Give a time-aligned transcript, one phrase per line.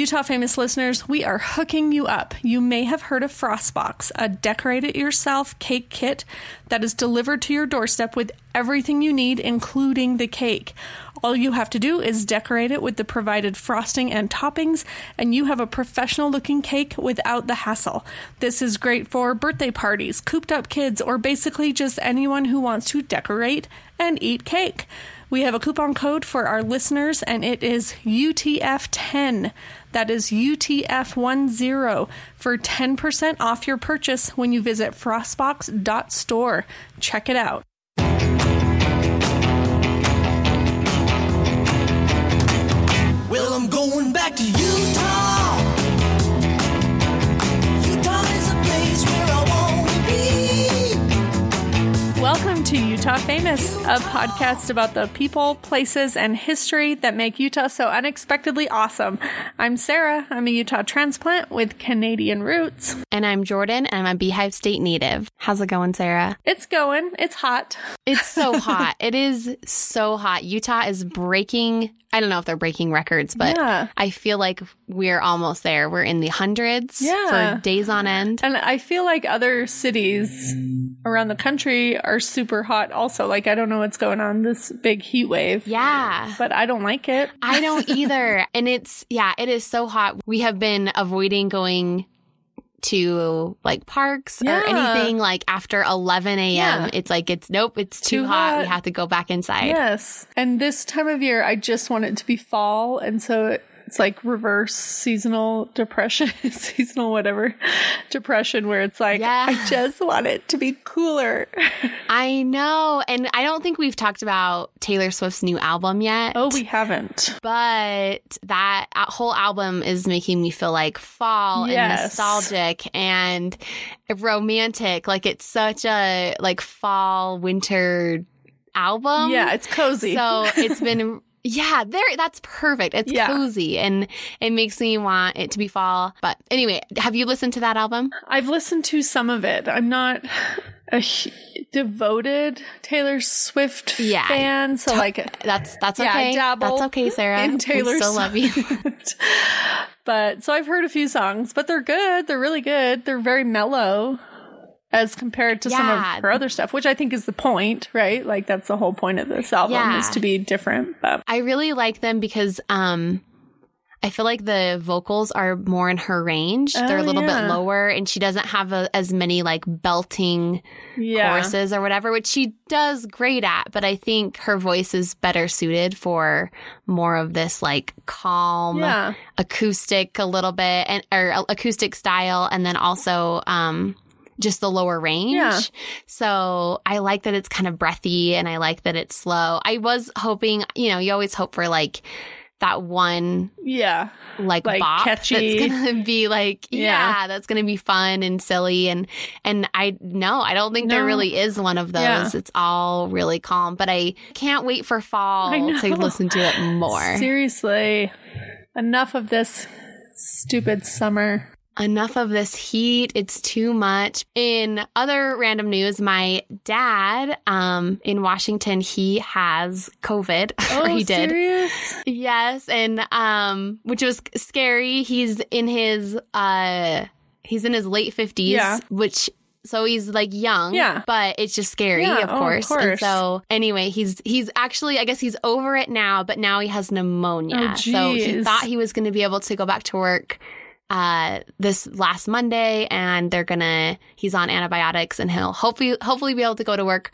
[0.00, 2.34] Utah famous listeners, we are hooking you up.
[2.40, 6.24] You may have heard of Frostbox, a decorate it yourself cake kit
[6.68, 10.72] that is delivered to your doorstep with everything you need, including the cake.
[11.22, 14.86] All you have to do is decorate it with the provided frosting and toppings,
[15.18, 18.06] and you have a professional looking cake without the hassle.
[18.38, 22.86] This is great for birthday parties, cooped up kids, or basically just anyone who wants
[22.86, 24.86] to decorate and eat cake.
[25.30, 29.52] We have a coupon code for our listeners, and it is UTF10.
[29.92, 36.66] That is UTF10 for 10% off your purchase when you visit frostbox.store.
[36.98, 37.62] Check it out.
[43.30, 44.99] Well, I'm going back to Utah.
[52.60, 57.68] Welcome to Utah Famous, a podcast about the people, places, and history that make Utah
[57.68, 59.18] so unexpectedly awesome.
[59.58, 60.26] I'm Sarah.
[60.28, 62.96] I'm a Utah transplant with Canadian roots.
[63.10, 65.30] And I'm Jordan, and I'm a Beehive State native.
[65.38, 66.36] How's it going, Sarah?
[66.44, 67.78] It's going, it's hot.
[68.04, 68.94] It's so hot.
[69.00, 70.44] It is so hot.
[70.44, 73.86] Utah is breaking, I don't know if they're breaking records, but Yeah.
[73.96, 75.88] I feel like we're almost there.
[75.88, 77.54] We're in the hundreds Yeah.
[77.56, 78.40] for days on end.
[78.42, 80.54] And I feel like other cities
[81.06, 83.26] around the country are super hot also.
[83.28, 85.66] Like, I don't know what's going on, this big heat wave.
[85.68, 86.34] Yeah.
[86.38, 87.30] But I don't like it.
[87.42, 88.44] I don't either.
[88.54, 90.16] and it's, yeah, it is so hot.
[90.26, 92.06] We have been avoiding going
[92.82, 94.60] to like parks Yeah.
[94.60, 96.54] or anything like after 11 a.m.
[96.54, 96.90] Yeah.
[96.92, 98.54] It's like, it's nope, it's too, Too hot.
[98.54, 98.60] hot.
[98.60, 99.66] We have to go back inside.
[99.66, 100.26] Yes.
[100.36, 102.98] And this time of year, I just want it to be fall.
[102.98, 103.58] And so
[103.90, 107.56] it's like reverse seasonal depression, seasonal whatever
[108.10, 109.46] depression, where it's like, Yeah.
[109.48, 111.48] I just want it to be cooler.
[112.08, 113.02] I know.
[113.08, 116.34] And I don't think we've talked about Taylor Swift's new album yet.
[116.36, 117.36] oh, we haven't.
[117.42, 123.56] But that whole album is making me feel like fall and nostalgic and
[124.18, 125.08] romantic.
[125.08, 128.24] Like it's such a like fall winter
[128.76, 129.32] album.
[129.32, 130.14] yeah, it's cozy.
[130.14, 132.94] So it's been yeah, there that's perfect.
[132.94, 133.26] It's Yeah.
[133.26, 134.06] cozy and
[134.40, 136.14] it makes me want it to be fall.
[136.20, 138.10] But anyway, have you listened to that album?
[138.28, 139.68] I've listened to some of it.
[139.68, 140.24] I'm not
[140.92, 141.02] a
[141.72, 144.26] devoted Taylor Swift Yeah.
[144.26, 144.76] fan.
[144.76, 146.34] So, like, uh, That's that's Yeah, I okay.
[146.34, 147.44] dabble that's okay, Sarah.
[147.44, 148.50] in Taylor we still love you.
[150.04, 152.26] But so I've heard a few songs, but they're good.
[152.26, 153.04] They're really good.
[153.04, 154.18] They're very mellow
[154.92, 158.24] as compared to some of her other stuff, which I think is the point, right?
[158.26, 159.98] Like that's the whole point of this album Yeah.
[159.98, 161.00] is to be different.
[161.00, 163.22] But I really like them because um
[164.02, 166.72] I feel like the vocals are more in her range.
[166.72, 167.42] They're a Oh, little yeah.
[167.42, 170.62] bit lower and she doesn't have a, as many like belting
[170.96, 175.12] yeah, choruses or whatever, which she does great at, but I think her voice is
[175.16, 176.50] better suited for
[176.86, 182.64] more of this like calm yeah, acoustic a little bit and or acoustic style and
[182.64, 183.94] then also um
[184.40, 185.34] just the lower range.
[185.36, 185.60] Yeah.
[186.06, 189.60] So I like that it's kind of breathy and I like that it's slow.
[189.64, 192.02] I was hoping, you know, you always hope for like
[192.60, 195.58] that one yeah, like, Like, bop catchy.
[195.60, 197.22] that's gonna be like yeah.
[197.22, 197.26] Yeah.
[197.26, 199.06] that's gonna be fun and silly and
[199.46, 202.30] and I no I don't think there really is one of those Yeah.
[202.34, 207.16] it's all really calm but I can't wait for fall to listen to it more
[207.16, 208.12] Seriously,
[208.76, 209.66] enough of this
[210.14, 211.48] stupid summer.
[211.78, 213.12] Enough of this heat.
[213.14, 214.24] It's too much.
[214.34, 220.52] In other random news, my dad, um, in Washington, he has COVID.
[220.72, 221.28] Oh, he did.
[221.30, 221.94] serious?
[222.06, 222.68] Yes.
[222.68, 225.02] And, um, which was scary.
[225.02, 227.04] He's in his, uh,
[227.42, 228.78] he's in his late fifties, Yeah.
[228.88, 229.28] which
[229.66, 231.02] so he's like young, Yeah.
[231.06, 232.70] but it's just scary, Yeah, of, oh, of course.
[232.70, 236.68] And so anyway, he's he's actually I guess he's over it now, but now he
[236.68, 237.72] has pneumonia.
[237.72, 240.38] Oh, so he thought he was going to be able to go back to work
[240.90, 246.42] uh this last Monday and they're to he's on antibiotics and he'll hopefully hopefully be
[246.42, 247.12] able to go to work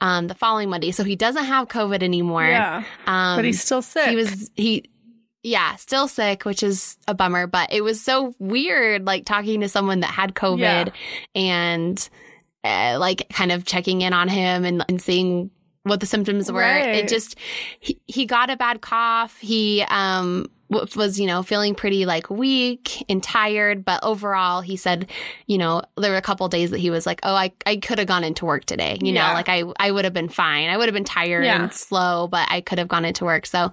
[0.00, 0.92] um the following Monday.
[0.92, 2.46] So he doesn't have COVID anymore.
[2.46, 4.08] Yeah, Um but he's still sick.
[4.08, 4.84] he was he
[5.42, 9.68] yeah, still sick, which is a bummer, but it was so weird like talking to
[9.68, 10.92] someone that had COVID Yeah.
[11.36, 12.08] and
[12.64, 15.50] uh, like kind of checking in on him and, and seeing
[15.86, 16.60] what the symptoms were.
[16.60, 16.96] Right.
[16.96, 17.36] It just
[17.80, 19.38] he, he got a bad cough.
[19.38, 25.08] He um was you know feeling pretty like weak and tired, but overall he said,
[25.46, 27.98] you know, there were a couple days that he was like, "Oh, I I could
[27.98, 29.28] have gone into work today." You Yeah.
[29.28, 30.68] know, like I I would have been fine.
[30.68, 31.62] I would have been tired Yeah.
[31.62, 33.46] and slow, but I could have gone into work.
[33.46, 33.70] So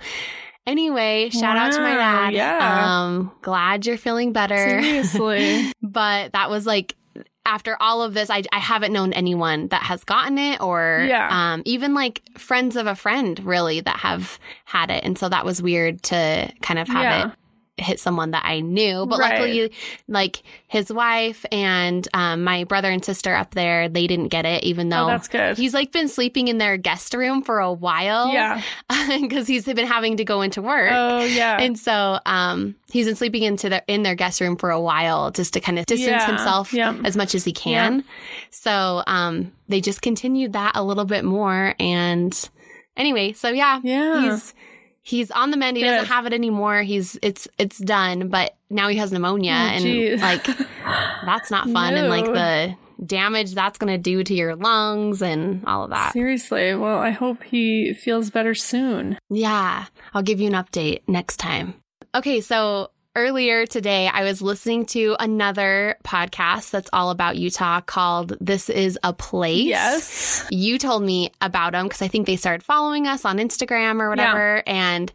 [0.65, 2.33] Anyway, shout out to my dad.
[2.33, 3.03] yeah.
[3.03, 4.55] Um, glad you're feeling better.
[4.55, 5.73] seriously.
[5.81, 6.95] but that was like
[7.45, 11.27] after all of this, I, I haven't known anyone that has gotten it or Yeah.
[11.29, 15.03] um, even like friends of a friend really that have had it.
[15.03, 17.27] And so that was weird to kind of have Yeah.
[17.27, 17.33] it
[17.77, 19.05] hit someone that I knew.
[19.07, 19.31] But Right.
[19.39, 19.71] luckily,
[20.07, 24.63] like his wife and um, my brother and sister up there, they didn't get it,
[24.63, 25.57] even though Oh, that's good.
[25.57, 28.31] he's like been sleeping in their guest room for a while.
[28.31, 28.61] Yeah.
[29.21, 30.91] because he's been having to go into work.
[30.93, 31.57] Oh yeah.
[31.59, 35.31] And so um, he's been sleeping into their in their guest room for a while
[35.31, 36.95] just to kind of distance Yeah, himself yeah.
[37.03, 38.03] as much as he can.
[38.51, 41.73] So um, they just continued that a little bit more.
[41.79, 42.49] And
[42.95, 44.21] anyway, so yeah, Yeah.
[44.31, 44.53] he's
[45.03, 45.77] he's on the mend.
[45.77, 46.81] He doesn't have it anymore.
[46.81, 48.29] He's it's it's done.
[48.29, 50.21] But now he has pneumonia, Oh, and geez.
[50.21, 50.45] like
[51.25, 51.93] that's not fun.
[51.93, 56.13] And like the damage that's going to do to your lungs and all of that.
[56.13, 56.73] Seriously.
[56.73, 59.17] Well, I hope he feels better soon.
[59.29, 61.75] Yeah, I'll give you an update next time.
[62.15, 68.35] Okay, so earlier today, I was listening to another podcast that's all about Utah called
[68.41, 69.65] This Is a Place.
[69.65, 70.45] Yes.
[70.49, 74.09] You told me about them because I think they started following us on Instagram or
[74.09, 74.63] whatever.
[74.67, 75.11] And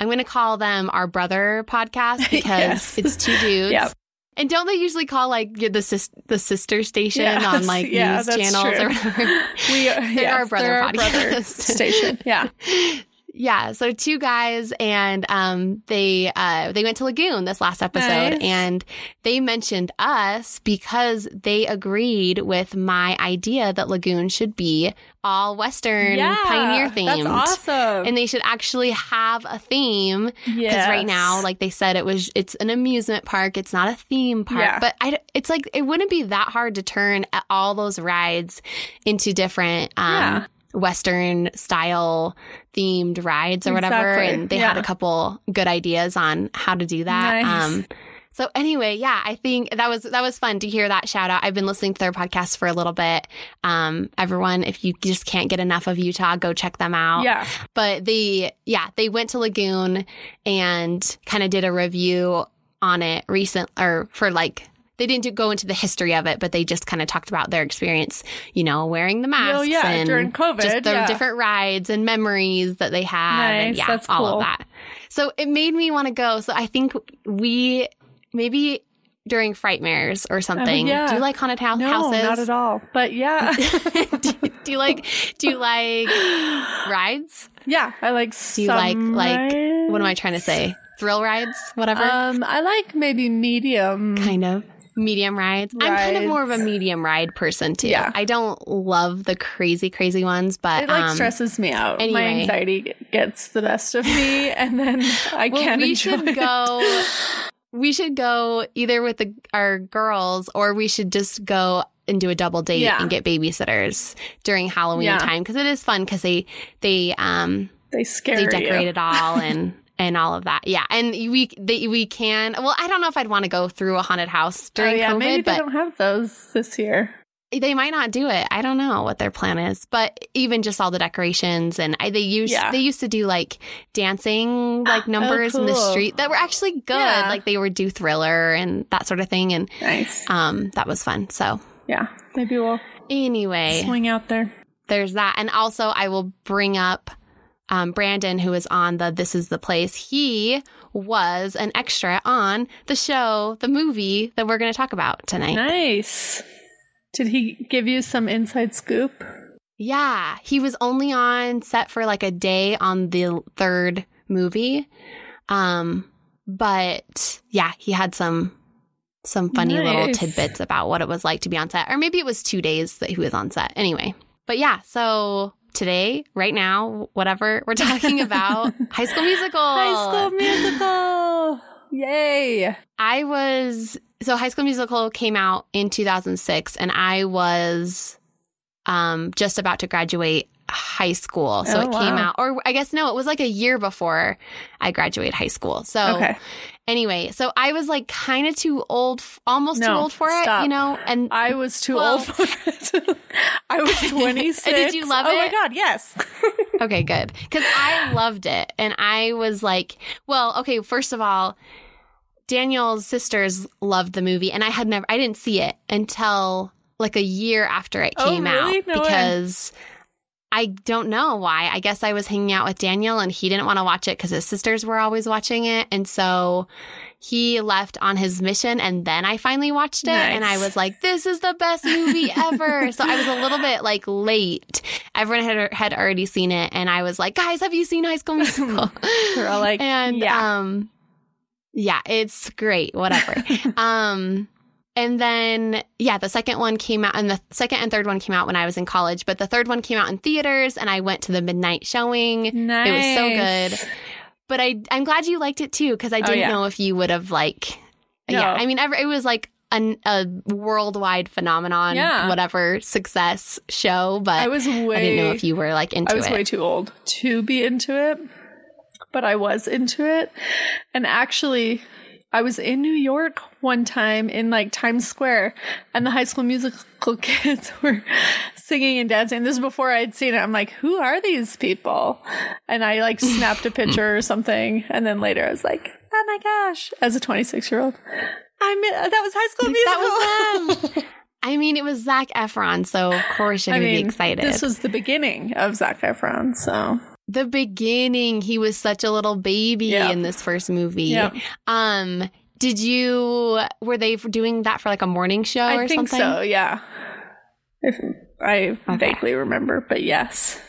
[0.00, 2.98] I'm going to call them our brother podcast because Yes.
[2.98, 3.72] it's two dudes.
[3.72, 3.92] Yep.
[4.36, 8.16] And don't they usually call like the sis- the sister station Yes, on like yeah,
[8.16, 8.86] news channels true.
[8.86, 9.42] or whatever?
[9.70, 11.44] We uh, are They're our brother they're our brother podcast.
[11.72, 12.18] station.
[12.26, 12.48] Yeah.
[13.36, 18.34] Yeah, so two guys and um they uh they went to Lagoon this last episode
[18.34, 18.42] Nice.
[18.42, 18.84] and
[19.24, 24.94] they mentioned us because they agreed with my idea that Lagoon should be
[25.24, 27.24] all western pioneer themed.
[27.24, 28.06] That's awesome.
[28.06, 32.30] And they should actually have a theme because right now, like they said, it was
[32.36, 33.56] it's an amusement park.
[33.56, 34.78] It's not a theme park, Yeah.
[34.78, 38.62] but I, it's like it wouldn't be that hard to turn all those rides
[39.06, 40.46] into different um, Yeah.
[40.74, 42.36] Western style
[42.74, 44.14] themed rides or whatever.
[44.14, 44.34] Exactly.
[44.34, 47.42] And they had a couple good ideas on how to do that.
[47.42, 47.64] Nice.
[47.64, 47.86] Um,
[48.30, 51.44] so anyway, yeah, I think that was that was fun to hear that shout out.
[51.44, 53.28] I've been listening to their podcast for a little bit.
[53.62, 57.46] Um, everyone, if you just can't get enough of Utah, go check them out yeah.
[57.74, 60.04] but they yeah they went to lagoon
[60.44, 62.44] and kind of did a review
[62.82, 66.38] on it recent or for like they didn't do, go into the history of it
[66.40, 69.62] but they just kind of talked about their experience you know wearing the masks Oh,
[69.62, 71.06] yeah, and during COVID, just the yeah.
[71.06, 74.26] different rides and memories that they have and yeah that's all cool.
[74.34, 74.64] of that
[75.08, 76.92] so it made me want to go so i think
[77.26, 77.88] we
[78.32, 78.80] maybe
[79.26, 81.06] during frightmares or something Oh, yeah.
[81.08, 82.82] do you like haunted house No, houses not at all.
[82.92, 83.52] But yeah.
[84.20, 84.32] do,
[84.64, 85.06] do you like
[85.38, 86.08] do you like
[86.90, 87.92] rides yeah.
[88.02, 89.52] I like do you like like
[89.90, 90.74] what am I trying to say?
[91.00, 92.02] Thrill rides, whatever.
[92.02, 94.16] Um, I like maybe medium.
[94.16, 94.62] kind of
[94.96, 95.74] medium rides.
[95.80, 97.88] I'm kind of more of a medium ride person too.
[97.88, 98.10] Yeah.
[98.14, 101.98] I don't love the crazy crazy ones, but It like um, stresses me out.
[101.98, 105.02] My anxiety gets the best of me, and then
[105.32, 106.36] I well, can't we enjoy should it.
[106.36, 107.04] go.
[107.72, 112.30] We should go either with the, our girls, or we should just go and do
[112.30, 113.00] a double date Yeah.
[113.00, 114.14] and get babysitters
[114.44, 115.18] during Halloween Yeah.
[115.18, 116.46] time because it is fun because they
[116.82, 118.48] they um They scare they you.
[118.50, 120.66] decorate it all and and all of that.
[120.66, 122.54] Yeah, and we they, we can.
[122.58, 124.98] Well, I don't know if I'd want to go through a haunted house Oh, during
[124.98, 127.14] yeah, COVID, maybe but they don't have those this year.
[127.52, 128.46] they might not do it.
[128.50, 132.10] I don't know what their plan is, but even just all the decorations and I,
[132.10, 132.72] they used Yeah.
[132.72, 133.58] they used to do like
[133.92, 136.94] dancing like numbers in the street that were actually good.
[136.96, 137.26] Yeah.
[137.28, 140.28] Like they would do Thriller and that sort of thing, and Nice.
[140.28, 141.30] um, that was fun.
[141.30, 144.52] So Yeah, maybe we'll anyway, swing out there.
[144.88, 147.10] there's that, and also I will bring up.
[147.70, 150.62] Um, Brandon, who was on the This Is the Place, he
[150.92, 155.54] was an extra on the show, the movie that we're going to talk about tonight.
[155.54, 156.42] Nice.
[157.14, 159.24] Did he give you some inside scoop?
[159.78, 164.88] Yeah, he was only on set for like a day on the third movie.
[165.48, 166.10] Um,
[166.46, 168.56] but yeah, he had some
[169.24, 171.90] some funny little tidbits about what it was like to be on set.
[171.90, 173.72] Or maybe it was 2 days that he was on set.
[173.74, 174.14] Anyway.
[174.46, 179.60] But yeah, so today, right now, whatever we're talking about, High School Musical.
[179.60, 181.60] High School Musical.
[181.90, 182.76] Yay.
[182.98, 188.18] I was so High School Musical came out in 2006 and I was
[188.86, 191.64] um just about to graduate high school.
[191.64, 192.28] So Oh, it came wow.
[192.28, 194.38] out or I guess no, it was like a year before
[194.80, 195.84] I graduated high school.
[195.84, 196.36] So Okay.
[196.88, 200.68] anyway, so I was like kind of too old almost too old for it, you
[200.68, 200.98] know?
[201.06, 203.18] And I was too Well- old for it.
[203.70, 204.64] I was 26.
[204.64, 205.30] Did you love it?
[205.30, 206.14] oh my god, yes.
[206.80, 207.32] Okay, good.
[207.44, 208.72] Because I loved it.
[208.78, 211.56] And I was like, well, okay, first of all,
[212.46, 217.16] Daniel's sisters loved the movie, and I had never, I didn't see it until like
[217.16, 218.78] a year after it Oh, came really?
[218.80, 219.08] out No way.
[220.56, 221.68] I don't know why.
[221.72, 224.16] I guess I was hanging out with Daniel and he didn't want to watch it
[224.16, 225.88] because his sisters were always watching it.
[225.90, 226.68] And so
[227.18, 231.00] he left on his mission and then I finally watched it and I was like,
[231.00, 232.92] this is the best movie ever.
[232.92, 234.80] so I was a little bit like late.
[235.16, 238.18] Everyone had, had already seen it and I was like, guys, have you seen High
[238.18, 238.92] School Musical?
[239.36, 240.58] We're all like, and yeah.
[240.58, 240.88] um
[241.72, 242.94] Yeah, it's great.
[242.94, 243.42] Whatever.
[243.76, 244.46] um,
[244.96, 248.34] and then, yeah, the second one came out, and the second and third one came
[248.34, 250.88] out when I was in college, but the third one came out in theaters, and
[250.88, 252.66] I went to the midnight showing.
[252.66, 252.88] Nice.
[252.88, 253.88] It was so good.
[254.46, 256.48] But I, I'm glad you liked it too, because I oh, didn't yeah.
[256.48, 257.78] know if you would have like,
[258.28, 258.38] No.
[258.38, 258.52] yeah.
[258.52, 262.28] I mean, ever, it was like an, a worldwide phenomenon, Yeah.
[262.28, 264.20] whatever success show.
[264.22, 264.96] But I was way.
[264.96, 266.14] I didn't know if you were like into it.
[266.14, 266.32] I was it.
[266.32, 268.20] way too old to be into it,
[269.12, 270.30] but I was into it.
[270.92, 271.82] And actually,
[272.34, 275.54] I was in New York one time in like Times Square,
[275.94, 278.02] and the High School Musical kids were
[278.56, 279.44] singing and dancing.
[279.44, 280.38] This is before I'd seen it.
[280.38, 282.20] I'm like, who are these people?
[282.66, 286.24] And I like snapped a picture or something, and then later I was like, oh
[286.26, 286.92] my gosh!
[287.00, 287.94] As a 26 year old,
[288.60, 289.92] I'm uh, that was High School Musical.
[289.92, 291.04] that was them.
[291.44, 294.44] I mean, it was Zac Efron, so of course you're I gonna be excited.
[294.44, 298.40] this was the beginning of Zac Efron, so the beginning.
[298.42, 301.04] He was such a little baby in this first movie.
[301.04, 301.34] Yep.
[301.66, 306.08] Um, did you were they doing that for like a morning show I or think
[306.08, 306.18] something?
[306.20, 306.40] so.
[306.40, 306.80] Yeah,
[307.82, 307.96] if
[308.40, 308.96] I Okay.
[309.12, 310.60] vaguely remember, but yes.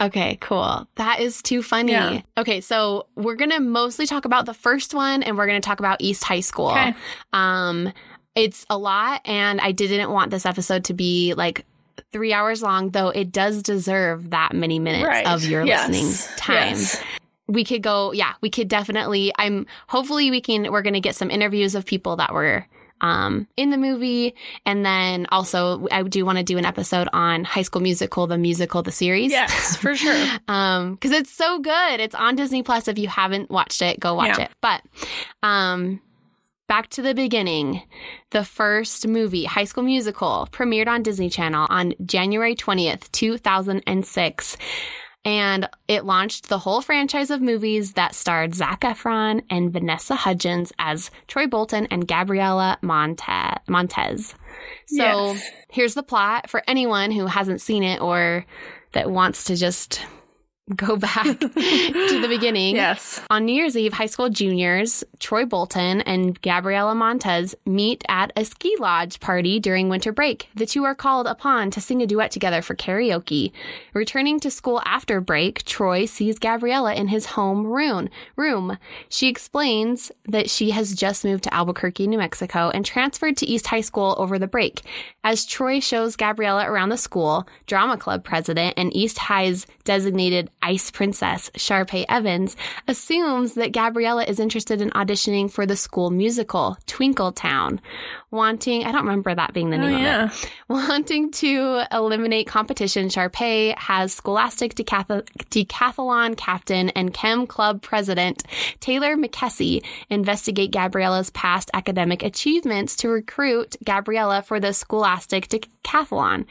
[0.00, 0.88] Okay, cool.
[0.96, 1.92] That is too funny.
[1.92, 2.22] Yeah.
[2.36, 5.98] Okay, so we're gonna mostly talk about the first one, and we're gonna talk about
[6.00, 6.70] East High School.
[6.70, 6.94] Okay.
[7.32, 7.92] Um,
[8.34, 11.64] it's a lot, and I didn't want this episode to be like
[12.12, 15.26] three hours long, though it does deserve that many minutes Right.
[15.26, 15.88] of your Yes.
[15.88, 16.68] listening time.
[16.70, 17.02] Yes.
[17.48, 19.32] We could go, yeah, we could definitely.
[19.38, 20.70] I'm hopefully we can.
[20.72, 22.66] We're gonna get some interviews of people that were.
[23.04, 24.32] Um, in the movie,
[24.64, 28.38] and then also I do want to do an episode on High School Musical, the
[28.38, 29.32] musical, the series.
[29.32, 30.24] Yes, for sure.
[30.46, 34.14] um because it's so good it's on disney plus if you haven't watched it go
[34.14, 34.44] watch Yeah.
[34.44, 34.82] it but
[35.42, 36.00] um
[36.72, 37.82] back to the beginning
[38.30, 44.56] the first movie high school musical premiered on disney channel on january 20th 2006
[45.26, 50.72] and it launched the whole franchise of movies that starred Zac Efron and Vanessa Hudgens
[50.80, 54.34] as Troy Bolton and Gabriella Monte- Montez.
[54.86, 55.50] So Yes.
[55.70, 58.44] here's the plot for anyone who hasn't seen it or
[58.94, 60.00] that wants to just
[60.76, 62.76] go back to the beginning.
[62.76, 63.20] Yes.
[63.30, 68.44] On New Year's Eve, high school juniors Troy Bolton and Gabriella Montez meet at a
[68.44, 70.48] ski lodge party during winter break.
[70.54, 73.50] The two are called upon to sing a duet together for karaoke.
[73.92, 78.08] Returning to school after break, Troy sees Gabriella in his home room.
[78.36, 78.78] Room.
[79.08, 83.66] She explains that she has just moved to Albuquerque, New Mexico, and transferred to East
[83.66, 84.82] High School over the break.
[85.24, 90.90] As Troy shows Gabriella around the school, drama club president and East High's designated ice
[90.90, 92.56] princess, Sharpay Evans,
[92.88, 97.80] assumes that Gabriella is interested in auditioning for the school musical, Twinkle Town.
[98.30, 100.04] Wanting, I don't remember that being the Oh, name of it.
[100.04, 100.30] yeah.
[100.68, 105.06] Wanting to eliminate competition, Sharpay has Scholastic Decath-
[105.50, 108.42] Decathlon captain and Chem Club president
[108.80, 116.46] Taylor McKessie investigate Gabriella's past academic achievements to recruit Gabriella for the Scholastic Decathlon.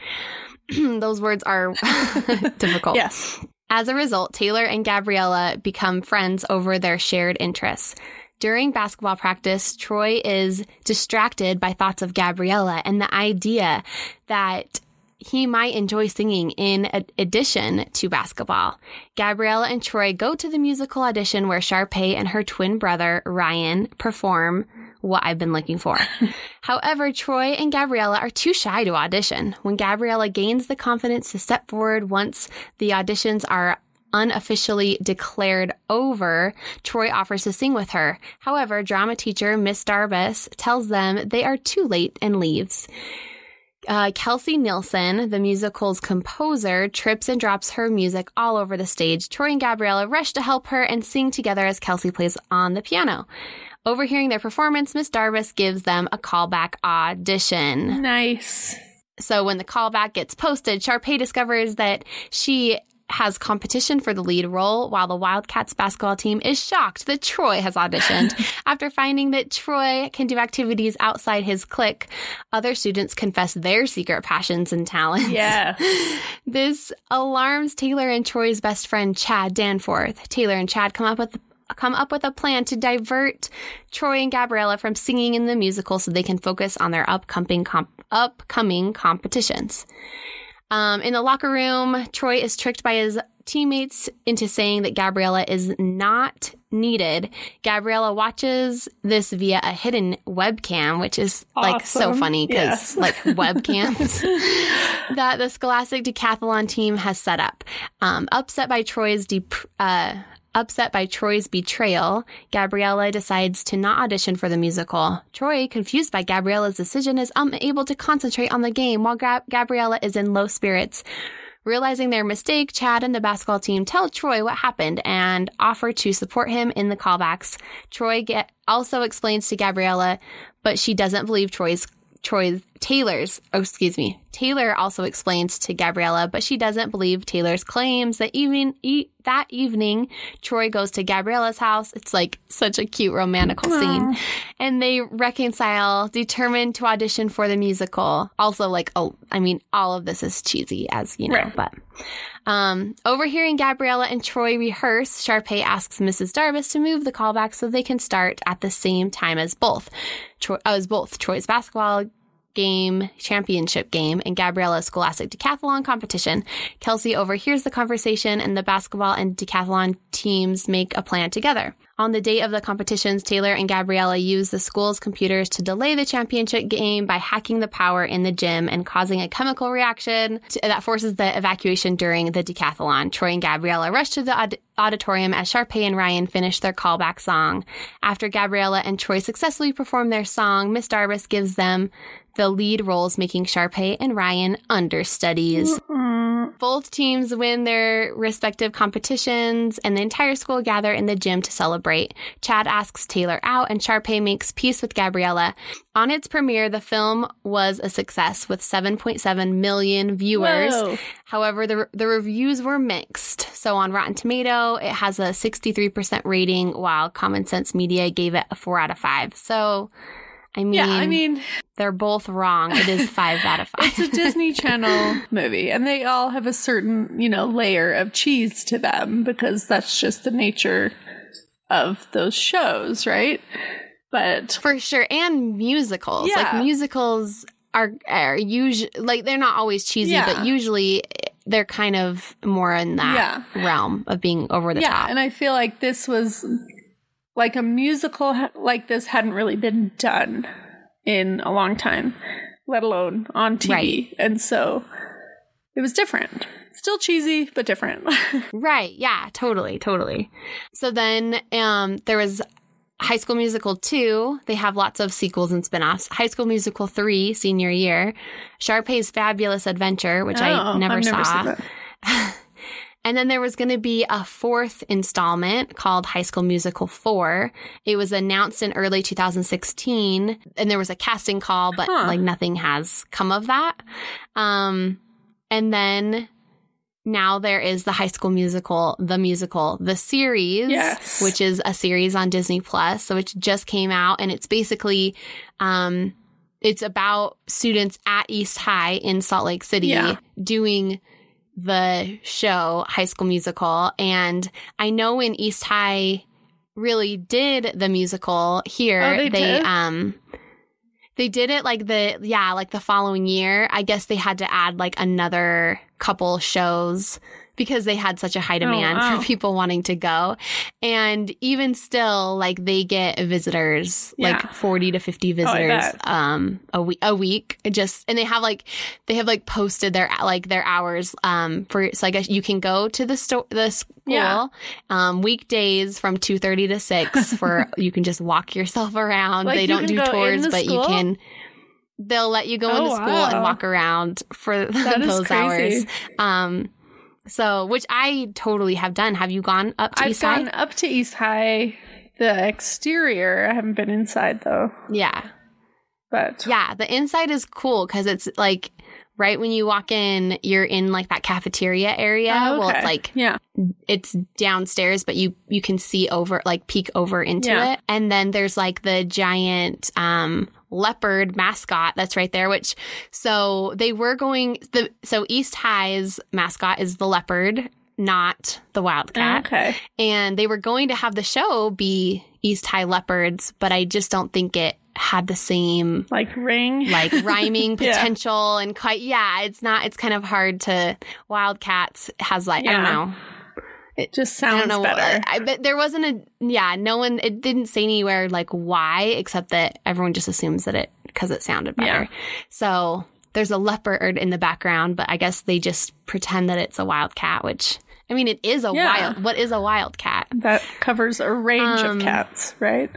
[0.76, 1.72] Those words are
[2.58, 2.94] difficult.
[2.94, 3.44] Yes.
[3.74, 7.94] As a result, Taylor and Gabriella become friends over their shared interests.
[8.38, 13.82] During basketball practice, Troy is distracted by thoughts of Gabriella and the idea
[14.26, 14.80] that
[15.16, 18.78] he might enjoy singing in addition to basketball.
[19.16, 23.86] Gabriella and Troy go to the musical audition where Sharpay and her twin brother, Ryan,
[23.96, 24.66] perform
[25.02, 25.98] what I've been looking for.
[26.62, 29.54] However, Troy and Gabriella are too shy to audition.
[29.62, 33.78] When Gabriella gains the confidence to step forward once the auditions are
[34.12, 38.18] unofficially declared over, Troy offers to sing with her.
[38.40, 42.88] However, drama teacher Miss Darbus tells them they are too late and leaves.
[43.88, 49.28] Uh, Kelsey Nielsen, the musical's composer, trips and drops her music all over the stage.
[49.28, 52.82] Troy and Gabriella rush to help her and sing together as Kelsey plays on the
[52.82, 53.26] piano.
[53.84, 58.00] Overhearing their performance, Miss Darbus gives them a callback audition.
[58.02, 58.76] Nice.
[59.18, 62.78] So when the callback gets posted, Sharpay discovers that she
[63.10, 67.60] has competition for the lead role, while the Wildcats basketball team is shocked that Troy
[67.60, 68.32] has auditioned.
[68.66, 72.08] After finding that Troy can do activities outside his clique,
[72.52, 75.28] other students confess their secret passions and talents.
[75.28, 75.76] Yeah.
[76.44, 80.28] This alarms Taylor and Troy's best friend Chad Danforth.
[80.28, 81.38] Taylor and Chad come up with
[81.76, 83.48] come up with a plan to divert
[83.90, 87.64] Troy and Gabriella from singing in the musical so they can focus on their upcoming
[87.64, 89.86] comp- upcoming competitions.
[90.70, 95.44] Um, in the locker room, Troy is tricked by his teammates into saying that Gabriella
[95.46, 97.30] is not needed.
[97.62, 104.22] Gabriella watches this via a hidden webcam, which is like so funny because like webcams
[105.16, 107.64] that the Scholastic Decathlon team has set up.
[108.00, 110.14] Um, upset by Troy's dep- uh,
[110.54, 115.22] Upset by Troy's betrayal, Gabriella decides to not audition for the musical.
[115.32, 119.98] Troy, confused by Gabriella's decision, is unable to concentrate on the game while Gab- Gabriella
[120.02, 121.04] is in low spirits.
[121.64, 126.12] Realizing their mistake, Chad and the basketball team tell Troy what happened and offer to
[126.12, 127.56] support him in the callbacks.
[127.88, 130.18] Troy get, also explains to Gabriella,
[130.62, 131.86] but she doesn't believe Troy's
[132.22, 134.20] Troy's Taylor's, oh, excuse me.
[134.32, 139.46] Taylor also explains to Gabriella, but she doesn't believe Taylor's claims that even e- that
[139.50, 140.08] evening,
[140.40, 141.92] Troy goes to Gabriella's house.
[141.92, 144.16] It's like such a cute romantical scene.
[144.58, 148.30] And they reconcile, determined to audition for the musical.
[148.38, 151.54] Also, like, oh, I mean, all of this is cheesy, as you know, Right.
[151.54, 151.72] but.
[152.46, 156.32] Um, overhearing Gabriella and Troy rehearse, Sharpay asks Mrs.
[156.32, 159.88] Darbus to move the callback so they can start at the same time as both.
[160.40, 162.06] Troy, as both Troy's basketball
[162.54, 166.44] game, championship game, and Gabriella's scholastic decathlon competition.
[166.80, 171.74] Kelsey overhears the conversation and the basketball and decathlon teams make a plan together.
[171.98, 175.94] On the date of the competitions, Taylor and Gabriella use the school's computers to delay
[175.94, 180.40] the championship game by hacking the power in the gym and causing a chemical reaction
[180.48, 183.12] to- that forces the evacuation during the decathlon.
[183.12, 187.20] Troy and Gabriella rush to the aud- auditorium as Sharpay and Ryan finish their callback
[187.20, 187.64] song.
[188.02, 191.90] After Gabriella and Troy successfully perform their song, Miss Darbus gives them
[192.36, 195.78] the lead roles, making Sharpay and Ryan understudies.
[196.58, 201.50] Both teams win their respective competitions, and the entire school gather in the gym to
[201.50, 202.14] celebrate.
[202.40, 205.54] Chad asks Taylor out, and Sharpay makes peace with Gabriella.
[205.94, 210.72] On its premiere, the film was a success with 7.7 million viewers.
[210.72, 210.98] Whoa.
[211.24, 213.40] However, the, the reviews were mixed.
[213.54, 218.46] So on Rotten Tomato, it has a 63% rating, while Common Sense Media gave it
[218.50, 219.34] a 4 out of 5.
[219.36, 219.90] So,
[220.54, 221.40] I mean, Yeah, I mean,
[221.76, 222.72] they're both wrong.
[222.76, 223.74] It is 5 out of 5.
[223.88, 228.12] it's a Disney Channel movie, and they all have a certain, you know, layer of
[228.12, 230.92] cheese to them because that's just the nature
[231.70, 233.40] of those shows, right?
[234.10, 235.06] But For sure.
[235.10, 236.28] And musicals.
[236.28, 236.42] Yeah.
[236.52, 240.26] Like musicals are are usually like they're not always cheesy, Yeah.
[240.34, 241.02] but usually
[241.46, 245.08] they're kind of more in that realm of being over the yeah, top.
[245.10, 246.44] and I feel like this was
[247.36, 250.46] like a musical like this hadn't really been done
[251.04, 252.14] in a long time,
[252.66, 254.14] let alone on TV, Right.
[254.18, 254.84] and so
[255.74, 256.46] it was different.
[256.74, 258.06] Still cheesy, but different.
[258.52, 258.92] Right.
[258.96, 260.30] Yeah, totally, totally.
[260.74, 262.40] So then um there was
[263.00, 264.40] High School Musical 2.
[264.46, 266.08] They have lots of sequels and spin-offs.
[266.12, 268.14] High School Musical 3, senior year.
[268.58, 271.42] Sharpay's Fabulous Adventure, which I Oh, never I've saw.
[271.42, 271.60] that.
[273.04, 277.52] And then there was going to be a fourth installment called High School Musical 4.
[277.84, 282.04] It was announced in early 2016 and there was a casting call, but Huh.
[282.06, 283.74] like nothing has come of that.
[284.36, 285.00] Um,
[285.50, 286.28] and then
[287.04, 291.20] now there is the High School Musical, the musical, the series, Yes.
[291.20, 293.02] which is a series on Disney Plus.
[293.02, 295.16] So it just came out and it's basically,
[295.58, 296.14] um,
[296.60, 300.16] it's about students at East High in Salt Lake City Yeah.
[300.40, 301.00] doing
[301.56, 303.92] the show High School Musical.
[303.98, 306.24] And I know when East High
[306.74, 309.64] really did the musical here, Oh, they did?
[309.64, 310.14] um
[311.16, 313.68] they did it like the yeah, like the following year.
[313.70, 317.20] I guess they had to add like another couple shows
[317.56, 319.18] because they had such a high demand wow.
[319.18, 320.36] for people wanting to go.
[320.82, 324.30] And even still, like they get visitors, Yeah.
[324.30, 326.08] like 40 to 50 visitors bet.
[326.08, 328.64] um a week a week just and they have like
[329.06, 332.58] they have like posted their like their hours um for so I guess you can
[332.60, 334.46] go to the store the school Yeah.
[334.90, 339.44] um weekdays from 2:30 to 6 for you can just walk yourself around.
[339.46, 340.80] Like, they don't do tours but school?
[340.82, 341.18] you can
[341.98, 345.56] they'll let you go Oh, the school and walk around for those hours.
[345.84, 345.88] crazy.
[346.18, 346.70] Um
[347.26, 349.14] so which I totally have done.
[349.14, 351.76] Have you gone up to I've East gone up to East High,
[352.18, 353.48] the exterior.
[353.50, 355.28] I haven't been inside though, Yeah.
[356.10, 358.70] but Yeah, the inside is cool because it's like
[359.18, 362.32] right when you walk in, you're in like that cafeteria area.
[362.34, 362.78] Oh, Well, okay.
[362.78, 363.38] it's like yeah,
[363.88, 367.74] it's downstairs, but you you can see over like peek over into Yeah.
[367.74, 367.80] it.
[367.88, 372.74] And then there's like the giant um leopard mascot that's right there which
[373.10, 379.46] so they were going the so East High's mascot is the leopard not the wildcat
[379.46, 379.76] okay.
[379.98, 384.10] and they were going to have the show be East High leopards but I just
[384.10, 387.92] don't think it had the same Like ring, like rhyming Yeah.
[387.96, 390.96] potential and quite yeah it's not it's kind of hard to
[391.28, 393.14] wildcats has like i don't know
[393.96, 395.22] it just i sounds don't know better.
[395.26, 399.48] I, but there wasn't a yeah no one it didn't say anywhere like why except
[399.50, 402.08] that everyone just assumes that it because it sounded better Yeah.
[402.50, 406.78] so there's a leopard in the background but i guess they just pretend that it's
[406.78, 407.78] a wildcat which
[408.10, 408.84] I mean, it is a Yeah.
[409.12, 409.24] wild.
[409.24, 410.26] What is a wildcat?
[410.34, 412.90] That covers a range Um, of cats, right?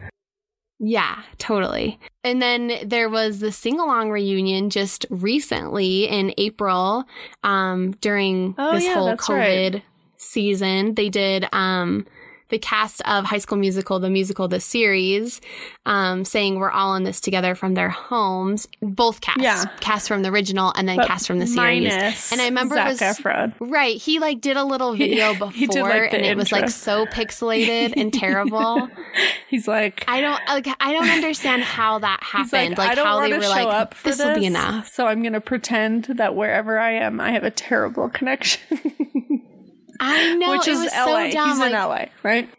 [0.78, 1.98] Yeah, totally.
[2.26, 7.06] And then there was the sing along reunion just recently in April
[7.44, 9.84] um, during Oh, this yeah, whole COVID right.
[10.18, 10.96] season.
[10.96, 12.06] They did um,
[12.50, 15.42] the cast of High School Musical, the musical, the series,
[15.86, 18.68] um, saying we're all in this together from their homes.
[18.82, 19.66] Both casts, Yeah.
[19.80, 21.92] cast from the original and then But cast from the series.
[22.32, 23.54] And I remember Zac it was Efron.
[23.60, 23.98] Right.
[23.98, 27.06] He like did a little video he before did, like, and it was like so
[27.08, 28.90] pixelated and terrible.
[29.50, 32.72] He's like, I don't like I don't understand how that happened.
[32.72, 34.88] like, Like, I don't how they were show like up for this will be enough.
[34.94, 38.62] So I'm going to pretend that wherever I am, I have a terrible connection,
[40.00, 41.06] I know which it is was LA.
[41.06, 41.50] so dumb.
[41.50, 42.50] He's like, in LA, right?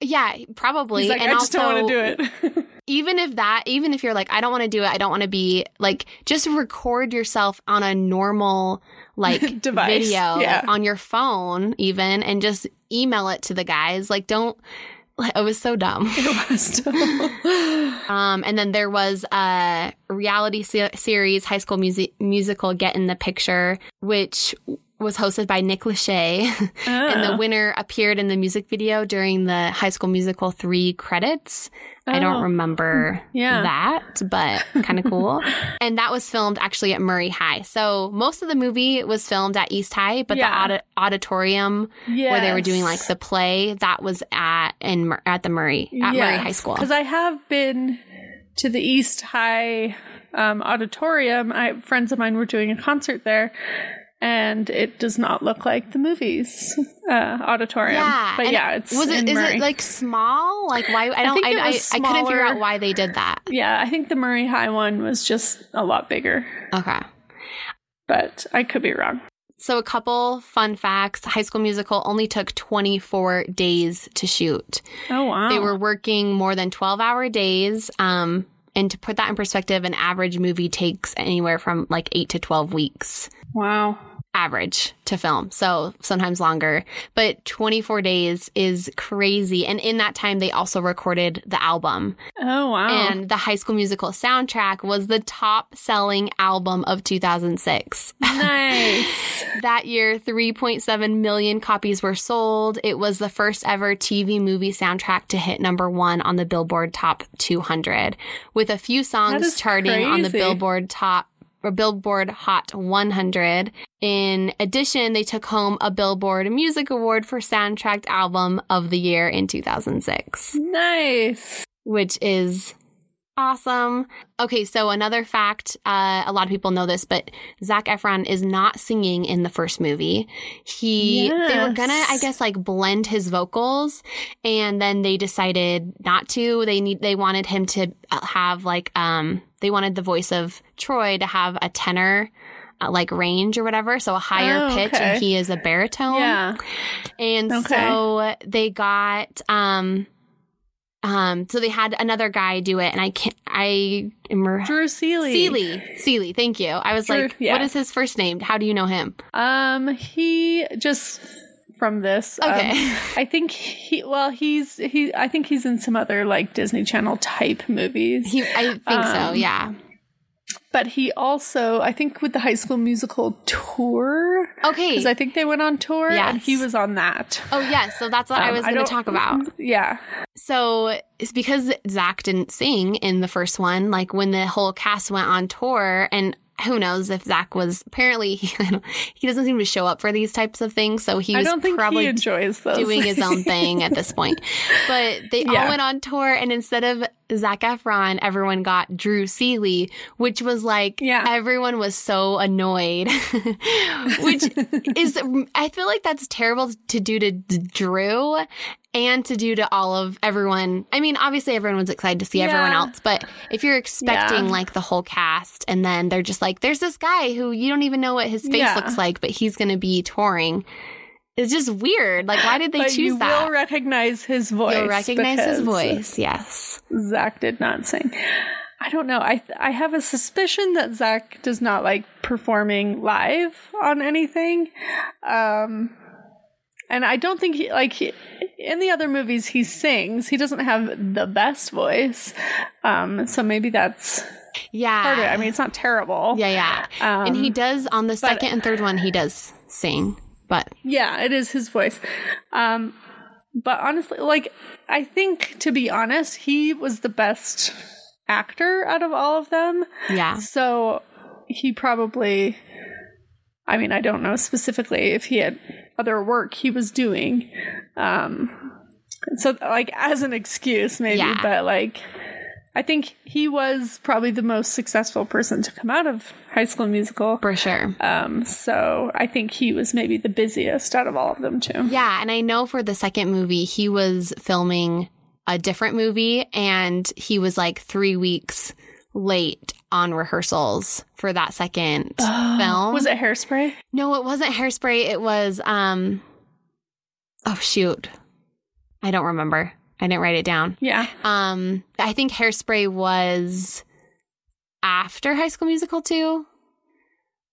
[0.00, 1.02] Yeah, probably.
[1.02, 2.66] He's like, and I just also, don't want to do it.
[2.86, 5.10] even if that, even if you're like, I don't want to do it, I don't
[5.10, 8.82] want to be like, just record yourself on a normal
[9.16, 10.64] like Device, video yeah.
[10.66, 14.10] on your phone, even, and just email it to the guys.
[14.10, 14.58] Like, don't.
[15.36, 16.06] It was so dumb.
[16.08, 16.84] it was
[18.08, 23.06] Um, and then there was a reality se- series, High School Musi- Musical, Get in
[23.06, 24.54] the Picture, which
[25.02, 26.44] was hosted by Nick Lachey.
[26.86, 27.36] and the Ah.
[27.36, 31.70] winner appeared in the music video during the High School Musical 3 credits.
[32.06, 32.20] I Oh.
[32.20, 33.62] don't remember Yeah.
[33.62, 35.40] that, but kind of cool.
[35.80, 37.62] and that was filmed actually at Murray High.
[37.62, 40.48] So most of the movie was filmed at East High, but Yeah.
[40.66, 45.42] the audi- auditorium where they were doing like the play, that was at in at
[45.44, 46.74] the Murray at Murray High School.
[46.74, 47.98] Because I have been
[48.56, 49.96] to the East High
[50.34, 51.52] um, auditorium.
[51.52, 53.52] I friends of mine were doing a concert there,
[54.22, 56.78] and it does not look like the movies
[57.10, 57.96] uh, auditorium.
[57.96, 59.56] Yeah, but and yeah, it's was it is Murray.
[59.56, 60.68] it like small?
[60.68, 61.10] Like why?
[61.10, 61.44] I don't.
[61.44, 63.40] I I, was I, couldn't figure out why they did that.
[63.50, 67.00] yeah, I think the Murray High one was just a lot bigger, Okay.
[68.06, 69.20] but I could be wrong.
[69.58, 74.82] So a couple fun facts: High School Musical only took 24 days to shoot.
[75.10, 77.90] Oh wow, They were working more than 12 hour days.
[77.98, 82.28] Um, and to put that in perspective, an average movie takes anywhere from like eight
[82.30, 83.28] to 12 weeks.
[83.52, 83.98] wow.
[84.34, 85.50] Average to film.
[85.50, 89.66] So sometimes longer, but 24 days is crazy.
[89.66, 92.16] And in that time, they also recorded the album.
[92.40, 98.14] Oh wow, And the High School Musical soundtrack was the top selling album of 2006.
[98.20, 99.44] nice.
[99.62, 102.78] that year, 3.7 million copies were sold.
[102.82, 106.94] It was the first ever TV movie soundtrack to hit number one on the Billboard
[106.94, 108.16] Top 200,
[108.54, 110.32] with a few songs charting on the.
[110.32, 111.28] Billboard Top
[111.70, 113.72] Billboard Hot 100.
[114.00, 119.28] In addition, they took home a Billboard Music Award for Soundtrack Album of the Year
[119.28, 121.64] in 2006 nice.
[121.84, 122.74] which is
[123.36, 124.06] awesome.
[124.38, 127.30] Okay, so another fact, uh, a lot of people know this, but
[127.64, 130.28] Zac Efron is not singing in the first movie.
[130.64, 134.02] He, they were gonna, I guess, like blend his vocals,
[134.44, 136.64] and then they decided not to.
[136.66, 141.16] They need, they wanted him to have like, um, they wanted the voice of Troy
[141.16, 142.30] to have a tenor.
[142.80, 145.04] Uh, like range or whatever, so a higher Oh, pitch, okay.
[145.12, 146.16] and he is a baritone.
[146.18, 146.56] Yeah.
[147.16, 147.76] And Okay.
[147.76, 150.08] so they got um
[151.04, 155.32] um so they had another guy do it and I can't I am Drew Seeley.
[155.32, 155.82] Seeley.
[155.96, 156.70] Seeley, thank you.
[156.70, 157.52] I was Drew- like, yeah.
[157.52, 158.40] what is his first name?
[158.40, 159.14] How do you know him?
[159.32, 161.20] Um, he just
[161.82, 162.38] from this.
[162.40, 162.70] um, Okay.
[163.16, 164.04] I think he.
[164.04, 165.12] Well, he's he.
[165.14, 168.30] I think he's in some other like Disney Channel type movies.
[168.30, 169.74] He I think so, Um, yeah.
[170.70, 174.48] but he also, I think, with the High School Musical tour.
[174.64, 174.90] Okay.
[174.90, 177.42] Because I think they went on tour, and he was on that.
[177.50, 179.40] Oh yes, so that's what I Um, was going to talk about.
[179.58, 179.98] Yeah.
[180.36, 185.10] So it's because Zac didn't sing in the first one, like when the whole cast
[185.10, 188.48] went on tour, and who knows if Zac was apparently he,
[189.14, 192.04] he doesn't seem to show up for these types of things, so he was probably
[192.04, 192.78] he enjoys those.
[192.78, 194.40] doing his own thing at this point.
[194.88, 199.90] But they all went on tour, and instead of Zac Efron, everyone got Drew Seeley,
[200.16, 201.24] which was like, Yeah.
[201.28, 203.08] everyone was so annoyed.
[204.20, 204.44] which
[204.96, 205.18] is,
[205.54, 208.38] I feel like that's terrible to do to Drew
[208.94, 210.84] and to do to all of everyone.
[210.92, 214.50] I mean, obviously everyone was excited to see everyone else, but if you're expecting Yeah.
[214.50, 217.82] like the whole cast and then they're just like, there's this guy who you don't
[217.82, 218.74] even know what his face Yeah.
[218.74, 220.64] looks like, but he's going to be touring.
[221.38, 222.26] It's just weird.
[222.28, 223.44] Like, why did they but choose you that?
[223.44, 224.76] will recognize his voice.
[224.76, 226.18] You'll recognize his voice.
[226.18, 226.82] Yes.
[227.08, 228.10] Zac did not sing.
[228.84, 229.20] I don't know.
[229.20, 234.68] I I have a suspicion that Zac does not like performing live on anything.
[235.26, 235.90] Um
[236.92, 238.12] and I don't think he like he,
[238.58, 240.28] in the other movies he sings.
[240.28, 242.32] He doesn't have the best voice.
[242.84, 244.22] Um so maybe that's
[244.70, 245.02] Yeah.
[245.02, 245.28] part of it.
[245.28, 246.34] I mean, it's not terrible.
[246.38, 246.86] yeah, yeah.
[247.00, 248.98] Um, and he does on the second and third one.
[248.98, 250.16] He does sing,
[250.48, 251.98] but Yeah, it is his voice.
[252.52, 252.94] Um,
[253.54, 254.52] but honestly, like,
[254.88, 257.72] I think, to be honest, he was the best
[258.28, 259.84] actor out of all of them.
[260.10, 260.36] yeah.
[260.38, 261.02] So
[261.48, 262.56] he probably,
[263.66, 265.58] I mean, I don't know specifically if he had
[266.02, 267.50] other work he was doing.
[267.96, 268.72] Um,
[269.36, 271.38] so, like, as an excuse, maybe, Yeah.
[271.42, 272.00] but like,
[272.74, 276.86] I think he was probably the most successful person to come out of High School
[276.86, 277.36] Musical.
[277.38, 277.94] For sure.
[278.00, 281.86] Um, so I think he was maybe the busiest out of all of them too.
[281.88, 285.08] Yeah, and I know for the second movie, he was filming
[285.46, 288.72] a different movie and he was like three weeks
[289.14, 292.94] late on rehearsals for that second film.
[292.94, 293.74] Was it Hairspray?
[293.92, 295.06] No, it wasn't hairspray.
[295.10, 296.22] It was um
[297.46, 298.08] oh shoot.
[299.02, 299.72] I don't remember.
[300.00, 300.76] I didn't write it down.
[300.80, 301.06] Yeah.
[301.24, 303.84] Um I think hairspray was
[304.82, 306.46] after High School Musical 2.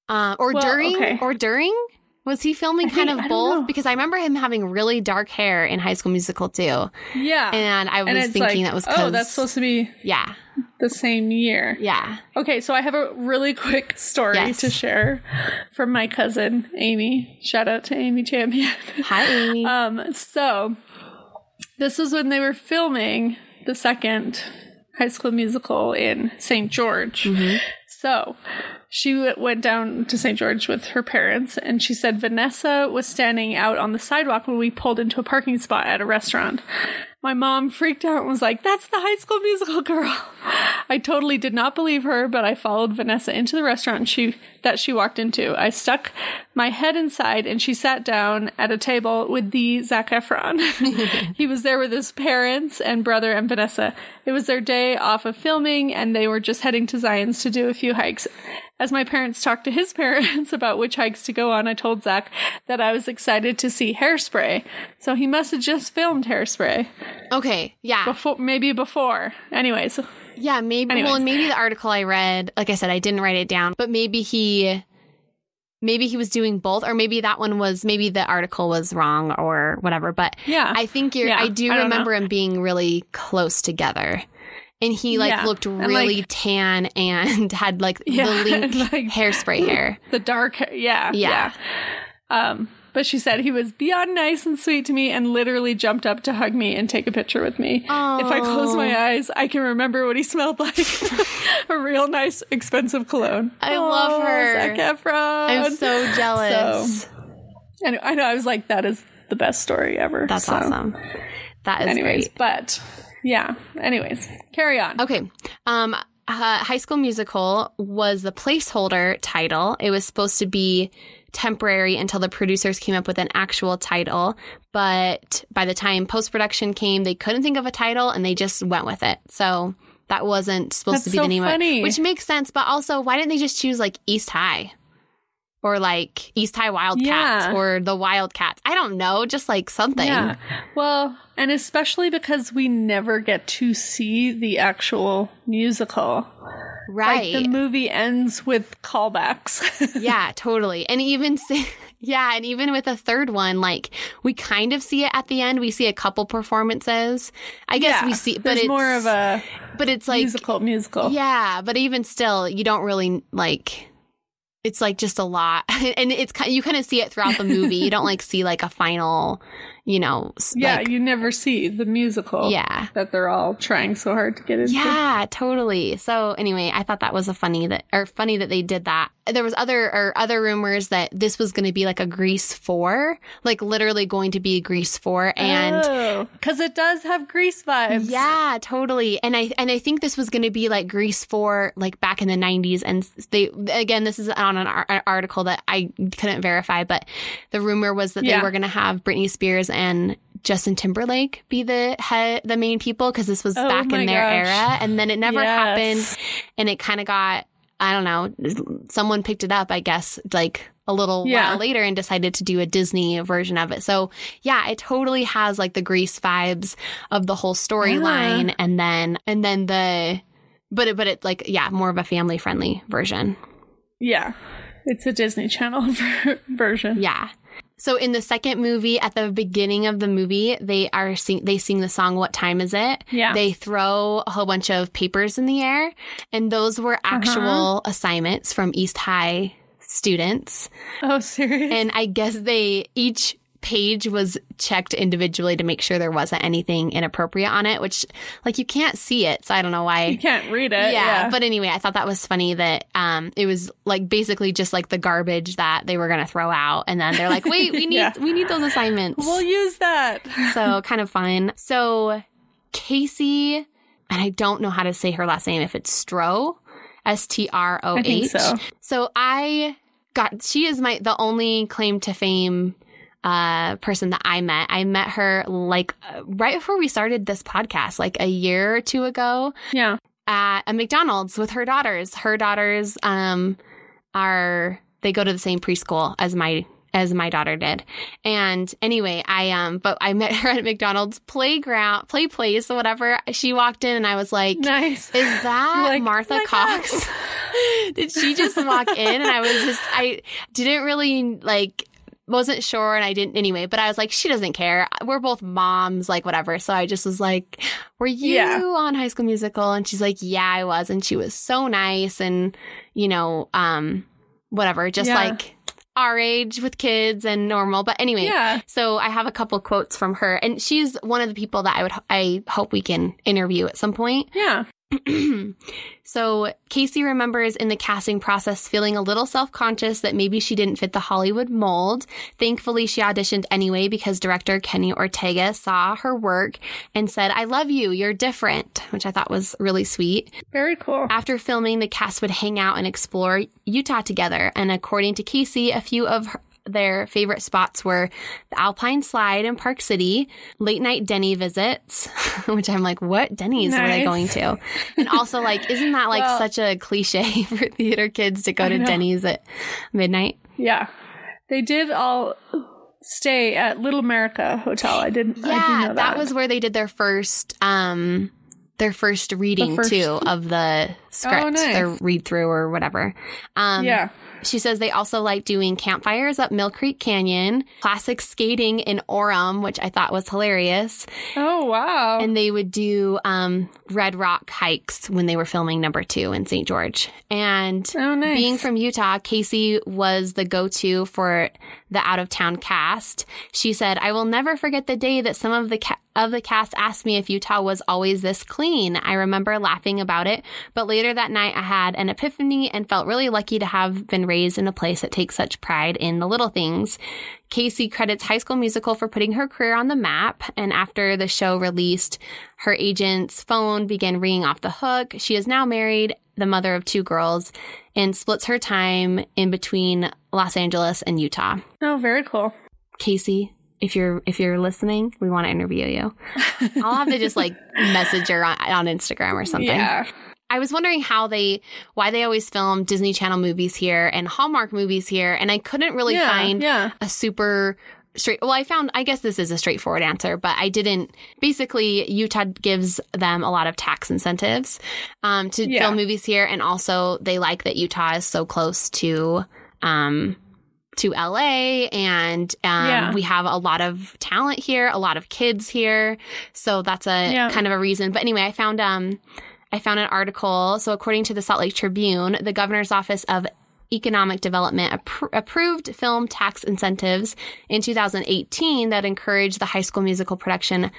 [0.07, 1.19] Uh, or Well, during okay.
[1.21, 1.75] or during
[2.29, 5.65] was he filming kind think- of both because I remember him having really dark hair
[5.65, 6.89] in High School Musical too.
[7.15, 7.51] Yeah.
[7.53, 10.35] and I was and thinking like, that was oh, that's supposed to be yeah
[10.79, 11.75] the same year.
[11.79, 14.59] yeah Okay, so I have a really quick story Yes.
[14.61, 15.21] to share
[15.73, 17.39] from my cousin Amy.
[17.41, 18.71] Shout out to Amy Champion.
[19.03, 20.75] hi Amy um, so
[21.77, 24.41] this was when they were filming the second
[24.97, 26.69] High School Musical in St.
[26.71, 27.27] George.
[28.01, 28.37] So
[28.87, 30.39] she went down to St.
[30.39, 34.57] George with her parents, and she said Vanessa was standing out on the sidewalk when
[34.57, 36.61] we pulled into a parking spot at a restaurant.
[37.21, 40.17] My mom freaked out and was like, That's the high school musical girl.
[40.91, 44.79] I totally did not believe her, but I followed Vanessa into the restaurant she that
[44.79, 45.53] she walked into.
[45.59, 46.13] I stuck
[46.55, 50.59] my head inside and she sat down at a table with the Zac Efron.
[51.35, 53.93] he was there with his parents and brother and Vanessa.
[54.25, 57.49] It was their day off of filming and they were just heading to Zion's to
[57.49, 58.27] do a few hikes.
[58.79, 62.03] As my parents talked to his parents about which hikes to go on, I told
[62.03, 62.31] Zac
[62.67, 64.63] that I was excited to see Hairspray.
[64.99, 66.87] So he must have just filmed Hairspray
[67.31, 69.33] okay yeah before, maybe before.
[69.51, 69.99] Anyways,
[70.35, 70.91] Yeah, maybe.
[70.91, 71.07] Anyways.
[71.07, 73.73] Well, and maybe the article I read, like I said, I didn't write it down,
[73.77, 74.83] but maybe he,
[75.81, 79.33] maybe he was doing both, or maybe that one was, maybe the article was wrong
[79.33, 80.13] or whatever.
[80.13, 80.71] But Yeah.
[80.73, 81.27] I think you're.
[81.27, 84.23] Yeah, I do I remember him being really close together,
[84.81, 89.05] and he like Yeah, looked really like- tan and had like Yeah, the link like-
[89.07, 89.97] hairspray hair.
[90.11, 90.73] the dark hair.
[90.73, 91.11] Yeah.
[91.13, 91.51] Yeah.
[92.29, 92.51] yeah.
[92.51, 96.05] Um, but she said he was beyond nice and sweet to me and literally jumped
[96.07, 97.83] up to hug me and take a picture with me.
[97.85, 100.77] If I close my eyes, I can remember what he smelled like.
[101.69, 103.51] a real nice, expensive cologne.
[103.61, 104.53] I love her.
[104.75, 105.13] Zac Efron.
[105.65, 107.07] I'm so jealous.
[107.85, 110.25] And I know I was like, that is the best story ever.
[110.27, 110.97] That's So, awesome.
[111.65, 112.35] That is Anyways, great.
[112.37, 112.81] but
[113.23, 113.55] yeah.
[113.79, 115.01] Anyways, carry on.
[115.01, 115.29] Okay.
[115.65, 115.95] Um,
[116.27, 119.75] uh, High School Musical was the placeholder title.
[119.79, 120.91] It was supposed to be
[121.31, 124.37] temporary until the producers came up with an actual title.
[124.71, 128.35] But by the time post production came, they couldn't think of a title and they
[128.35, 129.17] just went with it.
[129.29, 129.73] So
[130.07, 131.79] that wasn't supposed That's to be so the name funny.
[131.79, 132.51] of it, which makes sense.
[132.51, 134.73] But also, why didn't they just choose like East High?
[135.61, 137.05] Or like East High Wildcats
[137.47, 137.53] Yeah.
[137.53, 138.61] or the Wildcats.
[138.65, 140.07] I don't know, just like something.
[140.07, 140.35] Yeah.
[140.73, 146.25] Well, and especially because we never get to see the actual musical.
[146.87, 147.33] Right.
[147.33, 149.61] Like the movie ends with callbacks.
[150.01, 150.87] Yeah, totally.
[150.87, 151.37] And even
[151.99, 153.89] yeah, and even with a third one, like
[154.23, 155.59] we kind of see it at the end.
[155.59, 157.31] We see a couple performances.
[157.67, 159.43] I guess yeah, we see, but it's more of a
[159.77, 161.09] but it's like musical musical.
[161.11, 163.87] yeah, but even still, you don't really like.
[164.63, 167.77] It's like just a lot, and it's you kind of see it throughout the movie.
[167.77, 169.41] You don't like see like a final,
[169.85, 172.49] you know, Yeah, like- you never see the musical.
[172.51, 172.87] yeah.
[172.93, 174.73] That they're all trying so hard to get into.
[174.73, 175.97] Yeah, totally.
[175.97, 179.09] So anyway, I thought that was a funny that or funny that they did that.
[179.31, 182.51] There was other or other rumors that this was going to be like a Grease
[182.51, 186.27] 4, like literally going to be a Grease 4 and oh.
[186.33, 188.09] because it does have grease vibes.
[188.09, 189.21] yeah, totally.
[189.21, 192.23] And I and I think this was going to be like Grease 4 like back
[192.23, 196.41] in the 90s and they again this is on an ar- article that I couldn't
[196.41, 197.05] verify, but
[197.51, 198.37] the rumor was that Yeah.
[198.39, 202.79] they were going to have Britney Spears and Justin Timberlake be the head the main
[202.79, 204.47] people because this was Oh back in their gosh.
[204.47, 206.15] era and then it never Yes.
[206.15, 206.17] happened
[206.57, 207.45] and it kind of got
[207.79, 208.33] I don't know
[208.89, 211.49] someone picked it up I guess like a little Yeah.
[211.51, 213.83] while later and decided to do a Disney version of it.
[213.83, 214.09] So
[214.41, 216.75] yeah, it totally has like the Grease vibes
[217.11, 220.19] of the whole storyline and then and then the
[220.71, 223.35] but it but it like yeah, more of a family friendly version.
[223.99, 224.33] Yeah.
[224.85, 225.93] It's a Disney Channel
[226.47, 227.01] version.
[227.01, 227.29] Yeah.
[227.79, 231.57] So in the second movie, at the beginning of the movie, they are sing they
[231.57, 233.33] sing the song "What Time Is It?" Yeah.
[233.33, 235.91] They throw a whole bunch of papers in the air,
[236.31, 237.15] and those were uh-huh.
[237.15, 240.69] actual assignments from East High students.
[241.01, 241.71] Oh, serious?
[241.71, 246.91] And I guess they each page was checked individually to make sure there wasn't anything
[246.93, 248.05] inappropriate on it, which
[248.45, 249.43] like you can't see it.
[249.45, 250.05] So I don't know why.
[250.07, 250.93] you can't read it.
[250.93, 251.29] yeah, Yeah.
[251.29, 254.87] but anyway, I thought that was funny that um it was like basically just like
[254.89, 257.85] the garbage that they were going to throw out and then they're like, "Wait, we
[257.87, 258.13] need Yeah.
[258.19, 260.21] we need those assignments." we'll use that.
[260.53, 261.51] so kind of fun.
[261.57, 262.23] So
[262.73, 263.65] KayCee,
[264.09, 266.55] and I don't know how to say her last name if it's Stro,
[267.05, 268.29] S T R O H.
[268.31, 268.55] so.
[268.81, 269.75] So I
[270.13, 272.75] got she is my the only claim to fame
[273.23, 274.67] uh person that I met.
[274.69, 278.81] I met her like uh, right before we started this podcast, like a year or
[278.81, 279.97] two ago Yeah.
[280.27, 282.15] at a McDonald's with her daughters.
[282.15, 283.57] Her daughters um
[284.13, 287.83] are they go to the same preschool as my as my daughter did.
[288.25, 293.19] And anyway, I um but I met her at McDonald's playground, play place, or whatever.
[293.31, 295.09] She walked in and I was like, Nice.
[295.13, 297.07] is that Like, Martha Cox?
[297.93, 299.21] Did she just walk in?
[299.21, 300.21] And I was just, I
[300.53, 301.87] didn't really like,
[302.29, 302.95] wasn't sure.
[302.95, 304.87] And I didn't anyway, but I was like, she doesn't care.
[305.03, 306.59] We're both moms, like whatever.
[306.59, 307.61] So I just was like,
[307.99, 308.61] were you Yeah.
[308.63, 309.73] on High School Musical?
[309.73, 310.89] And she's like, yeah, I was.
[310.89, 312.55] And she was so nice and,
[312.93, 314.05] you know, um,
[314.49, 315.15] whatever, just Yeah.
[315.15, 315.55] like
[315.95, 317.83] our age with kids and normal.
[317.83, 318.61] But anyway, Yeah.
[318.67, 321.75] so I have a couple quotes from her, and she's one of the people that
[321.75, 324.29] I would I hope we can interview at some point.
[324.33, 324.63] Yeah.
[326.03, 330.77] so KayCee remembers in the casting process feeling a little self-conscious that maybe she didn't
[330.77, 332.07] fit the Hollywood mold.
[332.39, 336.57] Thankfully, she auditioned anyway because director Kenny Ortega saw her work
[336.95, 337.91] and said, "I love you.
[337.91, 340.31] You're different," which I thought was really sweet.
[340.51, 341.05] Very cool.
[341.09, 344.51] After filming, the cast would hang out and explore Utah together.
[344.55, 348.09] And according to KayCee, a few of her, their favorite spots were
[348.51, 352.07] the Alpine Slide in Park City, late night Denny visits,
[352.47, 354.57] which I'm like, what Denny's were they going to?
[354.97, 358.65] And also, like, isn't that like Well- such a cliche for theater kids to go
[358.65, 358.85] I to know.
[358.85, 359.43] Denny's at
[359.93, 360.37] midnight?
[360.57, 360.87] Yeah.
[361.49, 362.35] They did all
[363.01, 364.99] stay at Little America Hotel.
[364.99, 365.95] I didn't I Yeah, do know that.
[365.95, 366.17] that.
[366.17, 368.31] was where they did their first um
[368.77, 371.61] their first reading first- too of the script, Oh, nice.
[371.73, 373.13] their read through or whatever.
[373.55, 374.09] Um Yeah.
[374.43, 379.61] She says they also like doing campfires up Mill Creek Canyon, classic skating in Orem,
[379.61, 381.05] which I thought was hilarious.
[381.35, 382.19] Oh wow.
[382.19, 386.45] And they would do um, Red Rock hikes when they were filming number two in
[386.45, 386.67] St.
[386.67, 387.09] George.
[387.29, 388.35] And oh nice.
[388.35, 391.49] being from Utah, KayCee was the go to for
[391.91, 393.25] the out of town cast.
[393.51, 396.41] She said, I will never forget the day that some of the ca- of the
[396.41, 398.95] cast asked me if Utah was always this clean.
[398.97, 400.43] I remember laughing about it,
[400.73, 404.25] but later that night I had an epiphany and felt really lucky to have been
[404.25, 406.97] raised in a place that takes such pride in the little things.
[407.51, 411.27] KayCee credits High School Musical for putting her career on the map, and after the
[411.27, 412.19] show released,
[412.57, 415.15] her agent's phone began ringing off the hook.
[415.17, 417.51] She is now married, the mother of two girls,
[417.95, 421.57] and splits her time in between Los Angeles and Utah.
[421.81, 422.53] oh, very cool.
[422.99, 426.13] KayCee, if you're if you're listening, we want to interview you.
[426.83, 429.67] I'll have to just like message her on, on Instagram or something.
[429.67, 430.05] Yeah.
[430.51, 431.61] I was wondering how they,
[431.93, 435.93] why they always film Disney Channel movies here and Hallmark movies here, and I couldn't
[435.93, 436.27] really yeah.
[436.27, 436.89] find Yeah.
[437.01, 437.77] a super
[438.15, 438.39] straight.
[438.41, 441.11] Well, I found, I guess this is a straightforward answer, but I didn't.
[441.39, 444.79] Basically, Utah gives them a lot of tax incentives
[445.21, 445.81] um, to Yeah.
[445.81, 449.45] film movies here, and also they like that Utah is so close to.
[449.83, 450.35] Um,
[450.99, 453.13] to LA and um, Yeah.
[453.13, 456.17] we have a lot of talent here, a lot of kids here.
[456.53, 457.49] So that's a Yeah.
[457.49, 458.11] kind of a reason.
[458.11, 459.19] But anyway, I found um
[459.71, 460.79] I found an article.
[460.79, 463.45] So according to the Salt Lake Tribune, the governor's office of
[463.91, 467.35] Economic Development appro- approved film tax incentives
[467.69, 470.91] in 2018 that encouraged the high school musical production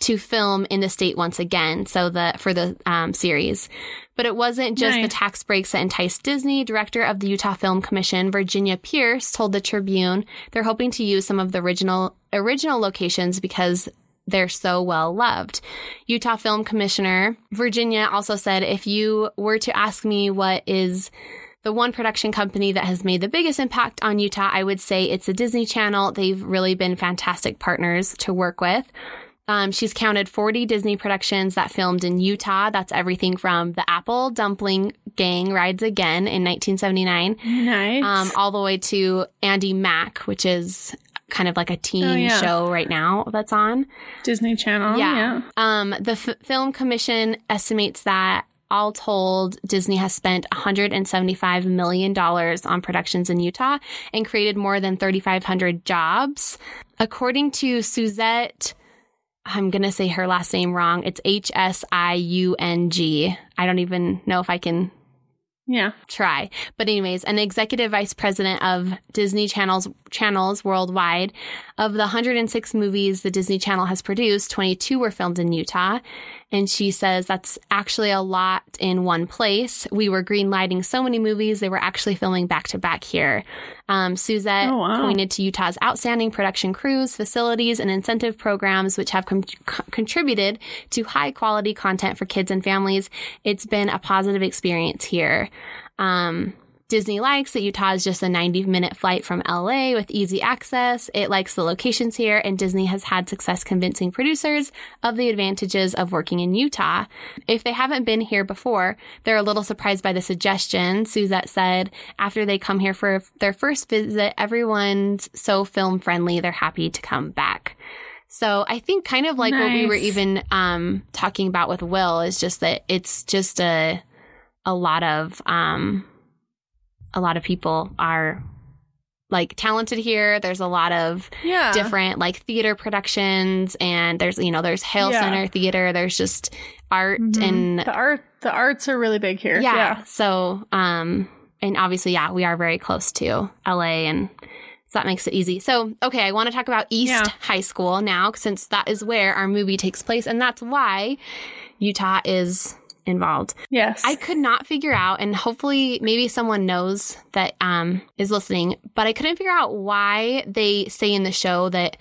[0.00, 1.86] to film in the state once again.
[1.86, 3.68] So the for the um, series,
[4.16, 6.64] but it wasn't just the tax breaks that enticed Disney.
[6.64, 11.26] Director of the Utah Film Commission, Virginia Pearce, told the Tribune they're hoping to use
[11.26, 13.88] some of the original original locations because
[14.26, 15.60] they're so well loved.
[16.06, 21.10] Utah Film Commissioner Virginia also said, if you were to ask me what is
[21.62, 25.04] the one production company that has made the biggest impact on Utah, I would say
[25.04, 26.12] it's the Disney Channel.
[26.12, 28.86] They've really been fantastic partners to work with.
[29.50, 32.70] Um, she's counted 40 Disney productions that filmed in Utah.
[32.70, 38.04] That's everything from The Apple Dumpling Gang Rides Again in 1979, Nice.
[38.04, 40.94] um, all the way to Andy Mack, which is
[41.30, 42.40] kind of like a teen Oh, yeah.
[42.40, 43.86] show right now that's on.
[44.22, 44.98] Disney Channel.
[44.98, 45.14] Yeah.
[45.16, 45.40] Yeah.
[45.56, 52.82] Um, the F- Film Commission estimates that all told, Disney has spent $175 million on
[52.82, 53.78] productions in Utah
[54.12, 56.56] and created more than 3,500 jobs.
[57.00, 58.74] According to Suzette,
[59.46, 61.02] I'm going to say her last name wrong.
[61.04, 63.36] It's H S I U N G.
[63.56, 64.90] I don't even know if I can
[65.66, 65.92] Yeah.
[66.08, 66.50] try.
[66.76, 71.32] But anyways, an executive vice president of Disney Channels channels worldwide.
[71.78, 76.00] Of the 106 movies the Disney Channel has produced, 22 were filmed in Utah.
[76.52, 79.86] And she says that's actually a lot in one place.
[79.92, 83.44] We were greenlighting so many movies, they were actually filming back to back here.
[83.88, 85.00] Um, Suzette Oh, wow.
[85.00, 90.58] pointed to Utah's outstanding production crews, facilities, and incentive programs, which have com- co- contributed
[90.90, 93.10] to high quality content for kids and families.
[93.44, 95.48] It's been a positive experience here.
[95.98, 96.54] Um,
[96.90, 101.08] Disney likes that Utah is just a 90 minute flight from LA with easy access.
[101.14, 104.72] It likes the locations here, and Disney has had success convincing producers
[105.04, 107.04] of the advantages of working in Utah.
[107.46, 111.06] If they haven't been here before, they're a little surprised by the suggestion.
[111.06, 116.50] Suzette said, after they come here for their first visit, everyone's so film friendly, they're
[116.50, 117.76] happy to come back.
[118.26, 122.20] So I think kind of like what we were even um, talking about with Will
[122.20, 124.02] is just that it's just a
[124.66, 126.04] a lot of um,
[127.14, 128.42] a lot of people are
[129.30, 130.40] like talented here.
[130.40, 131.72] There's a lot of Yeah.
[131.72, 135.20] different like theater productions, and there's you know there's Hale Yeah.
[135.20, 135.92] Center Theater.
[135.92, 136.54] There's just
[136.90, 137.42] art Mhm.
[137.48, 139.60] and the art the arts are really big here.
[139.60, 139.74] yeah.
[139.76, 140.02] Yeah.
[140.04, 141.28] So, um,
[141.62, 144.30] and obviously, yeah, we are very close to LA and
[144.88, 145.60] so that makes it easy.
[145.60, 147.28] So, okay, I want to talk about East.
[147.42, 151.16] High School now, since that is where our movie takes place, and that's why
[151.78, 152.76] Utah is
[153.06, 153.54] involved.
[153.70, 154.02] Yes.
[154.04, 159.06] I could not figure out, and hopefully, maybe someone knows that um, is listening, but
[159.06, 161.96] I couldn't figure out why they say in the show that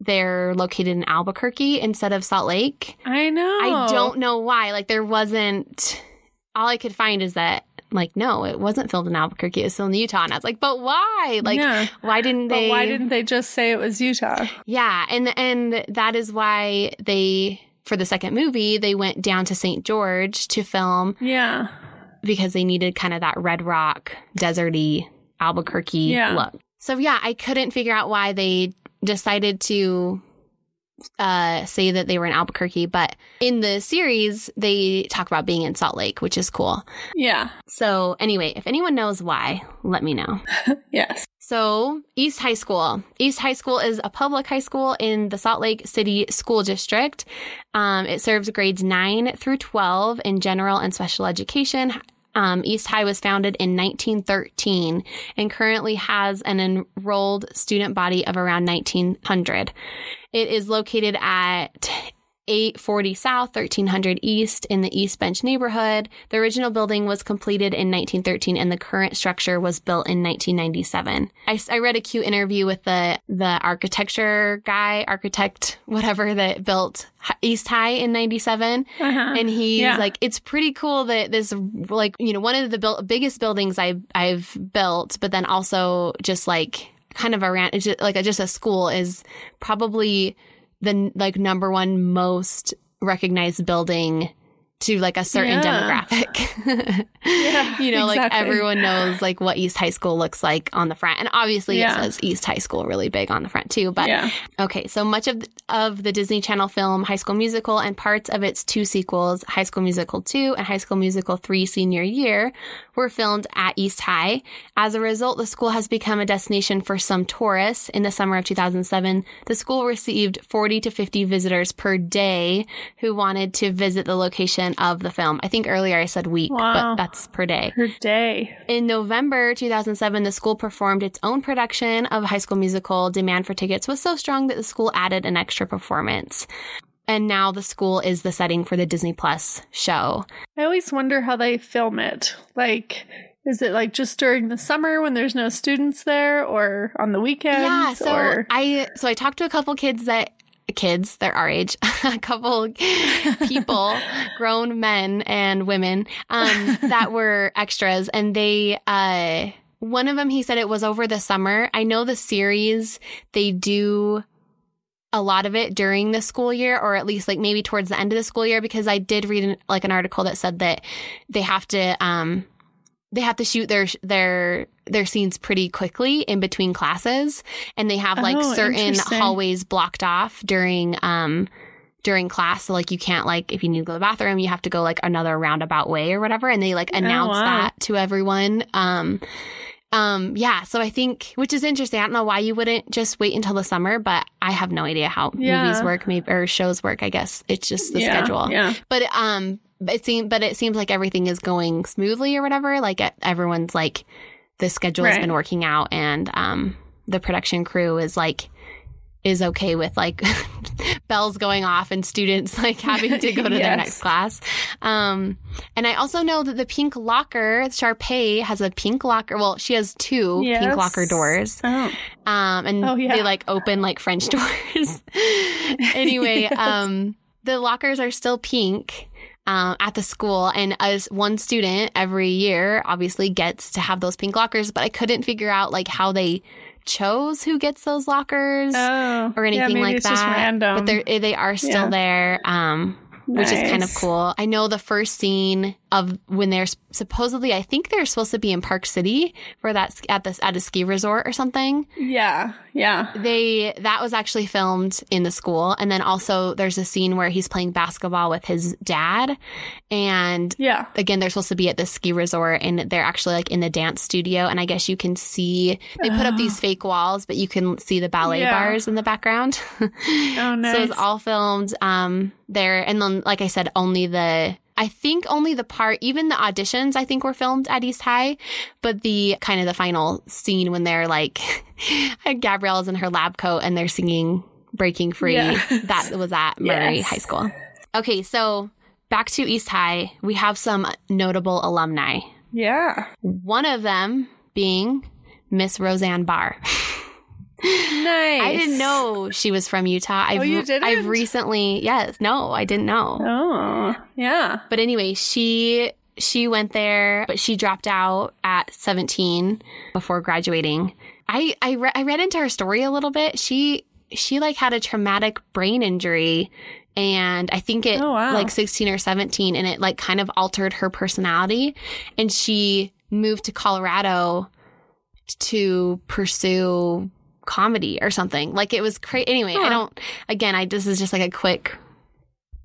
[0.00, 2.96] they're located in Albuquerque instead of Salt Lake.
[3.04, 3.42] I know.
[3.62, 4.72] I don't know why.
[4.72, 6.02] Like there wasn't.
[6.56, 9.60] All I could find is that like no, it wasn't filmed in Albuquerque.
[9.60, 11.40] It was filmed in Utah, and I was like, but why?
[11.44, 11.86] Like yeah.
[12.00, 12.68] why didn't But they?
[12.68, 14.46] why didn't they just say it was Utah?
[14.66, 19.54] Yeah, and and that is why they for the second movie they went down to
[19.54, 19.84] St.
[19.84, 21.68] George to film Yeah.
[22.22, 25.06] because they needed kind of that red rock deserty
[25.40, 26.32] Albuquerque Yeah.
[26.34, 26.60] look.
[26.78, 28.72] So yeah, I couldn't figure out why they
[29.04, 30.20] decided to
[31.18, 35.62] uh, say that they were in Albuquerque, but in the series they talk about being
[35.62, 36.82] in Salt Lake, which is cool.
[37.14, 37.50] Yeah.
[37.66, 40.40] So anyway, if anyone knows why, let me know.
[40.92, 41.26] Yes.
[41.40, 43.02] So, East High School.
[43.18, 47.24] East High School is a public high school in the Salt Lake City School District.
[47.74, 51.92] Um, it serves grades 9 through 12 in general and special education.
[52.34, 55.04] Um, East High was founded in 1913
[55.36, 59.72] and currently has an enrolled student body of around 1900.
[60.32, 61.90] It is located at
[62.46, 66.08] 840 South, 1300 East in the East Bench neighborhood.
[66.28, 71.30] The original building was completed in 1913 and the current structure was built in 1997.
[71.48, 77.08] I, I read a cute interview with the, the architecture guy, architect, whatever, that built
[77.40, 78.84] East High in 97.
[79.00, 79.34] Uh-huh.
[79.38, 79.96] And he's Yeah.
[79.96, 81.54] like, it's pretty cool that this,
[81.88, 86.12] like, you know, one of the buil- biggest buildings I, I've built, but then also
[86.22, 89.22] just like kind of around, just like just a school is
[89.60, 90.36] probably
[90.84, 94.30] the like number one most recognized building
[94.80, 96.04] to like a certain Yeah.
[96.08, 97.06] demographic.
[97.26, 100.94] Yeah, you know, like everyone knows like what East High School looks like on the
[100.94, 101.20] front.
[101.20, 101.92] And obviously Yeah.
[101.98, 104.28] it says East High School really big on the front too, but yeah.
[104.60, 108.42] Okay, so much of of the Disney Channel film High School Musical and parts of
[108.42, 112.52] its two sequels, High School Musical 2 and High School Musical 3 senior year,
[112.96, 114.42] were filmed at East High.
[114.76, 117.88] As a result, the school has become a destination for some tourists.
[117.90, 122.66] In the summer of 2007, the school received 40 to 50 visitors per day
[122.98, 125.40] who wanted to visit the location of the film.
[125.42, 126.94] I think earlier I said week, Wow.
[126.94, 127.72] but that's per day.
[127.74, 128.56] Per day.
[128.68, 133.10] In November 2007, the school performed its own production of High School Musical.
[133.10, 136.46] Demand for tickets was so strong that the school added an extra performance.
[137.06, 140.24] And now the school is the setting for the Disney Plus show.
[140.56, 142.34] I always wonder how they film it.
[142.56, 143.06] Like,
[143.44, 147.20] is it like just during the summer when there's no students there, or on the
[147.20, 147.60] weekends?
[147.60, 150.30] yeah, so or I so I talked to a couple kids that
[150.74, 152.68] kids, they're our age, a couple
[153.46, 153.96] people,
[154.38, 159.50] grown men and women, um, that were extras, and they uh
[159.80, 161.68] one of them he said it was over the summer.
[161.74, 162.98] I know the series
[163.32, 164.24] they do
[165.14, 167.98] a lot of it during the school year or at least like maybe towards the
[167.98, 170.58] end of the school year because I did read an, like an article that said
[170.58, 170.82] that
[171.30, 172.44] they have to um
[173.12, 177.44] they have to shoot their their their scenes pretty quickly in between classes
[177.76, 181.46] and they have like Oh, certain hallways blocked off during um
[182.02, 182.64] during class.
[182.64, 184.62] So like you can't like if you need to go to the bathroom you have
[184.62, 187.44] to go like another roundabout way or whatever and they like announce Oh, wow.
[187.44, 188.64] that to everyone.
[188.74, 189.20] Um
[189.94, 192.00] um, yeah, so I think, which is interesting.
[192.00, 194.84] I don't know why you wouldn't just wait until the summer, but I have no
[194.84, 195.62] idea how Yeah.
[195.62, 197.02] movies work, maybe or shows work.
[197.02, 198.50] I guess it's just the Yeah, schedule.
[198.50, 198.74] yeah.
[198.88, 202.80] But um, it seems, but it seems like everything is going smoothly or whatever.
[202.80, 204.04] Like everyone's like,
[204.58, 206.76] the schedule has been working out, and um,
[207.08, 208.48] the production crew is like
[209.24, 210.22] is okay with like
[211.08, 214.40] bells going off and students like having to go to their next class.
[214.82, 215.38] Um,
[215.76, 219.36] and I also know that the pink locker, Sharpay has a pink locker.
[219.36, 220.62] Well, she has two Yes.
[220.64, 221.60] pink locker doors.
[221.64, 221.90] Oh.
[222.26, 223.16] Um, and Oh, yeah.
[223.16, 225.02] they like open like French doors.
[225.94, 229.08] anyway, um, the lockers are still pink.
[229.46, 234.16] Um, at the school, and as one student every year, obviously gets to have those
[234.16, 236.42] pink lockers, but I couldn't figure out like how they
[236.84, 239.32] chose who gets those lockers Oh.
[239.36, 240.10] or anything yeah, like it's that.
[240.10, 240.76] Just random.
[240.76, 241.88] But they're, they are still Yeah.
[241.88, 244.34] there, um, which is kind of cool.
[244.38, 248.50] I know the first scene of when they're supposedly, I think they're supposed to be
[248.52, 251.86] in Park City for that at this at a ski resort or something.
[251.96, 252.52] Yeah.
[252.72, 253.12] Yeah.
[253.14, 257.28] They that was actually filmed in the school, and then also there's a scene where
[257.28, 259.36] he's playing basketball with his dad,
[259.90, 260.86] and Yeah.
[260.96, 263.70] again they're supposed to be at this ski resort and they're actually like in the
[263.70, 267.36] dance studio and i guess you can see they put up these fake walls but
[267.36, 268.50] you can see the ballet Yeah.
[268.50, 270.74] bars in the background Oh, nice.
[270.76, 275.24] so it's all filmed um there and then like i said only the I think
[275.28, 278.36] only the part, even the auditions, I think were filmed at East High,
[278.82, 281.38] but the kind of the final scene when they're like,
[282.40, 284.42] Gabrielle's in her lab coat and they're singing
[284.72, 285.82] Breaking Free, Yes.
[285.84, 287.08] that was at Murray Yes.
[287.08, 287.52] High School.
[287.94, 288.68] Okay, so
[289.10, 292.18] back to East High, we have some notable alumni.
[292.52, 293.06] yeah.
[293.20, 295.08] One of them being
[295.52, 296.56] Miss Roseanne Barr.
[297.64, 298.42] Nice.
[298.42, 300.26] I didn't know she was from Utah.
[300.28, 300.84] Oh, I've, Oh, you didn't?
[300.84, 303.18] I've recently, yes, no, I didn't know.
[303.20, 304.60] Oh, yeah.
[304.70, 309.62] But anyway, she she went there, but she dropped out at 17
[309.92, 310.94] before graduating.
[311.28, 313.38] I I, re- I read into her story a little bit.
[313.38, 316.50] She she like had a traumatic brain injury
[316.96, 318.32] and I think it Oh, wow.
[318.34, 321.74] like 16 or 17 and it like kind of altered her personality
[322.16, 324.48] and she moved to Colorado
[325.40, 327.10] to pursue
[327.46, 328.54] comedy or something.
[328.54, 329.28] Like it was crazy.
[329.28, 331.76] Anyway, I don't, again, I, this is just like a quick,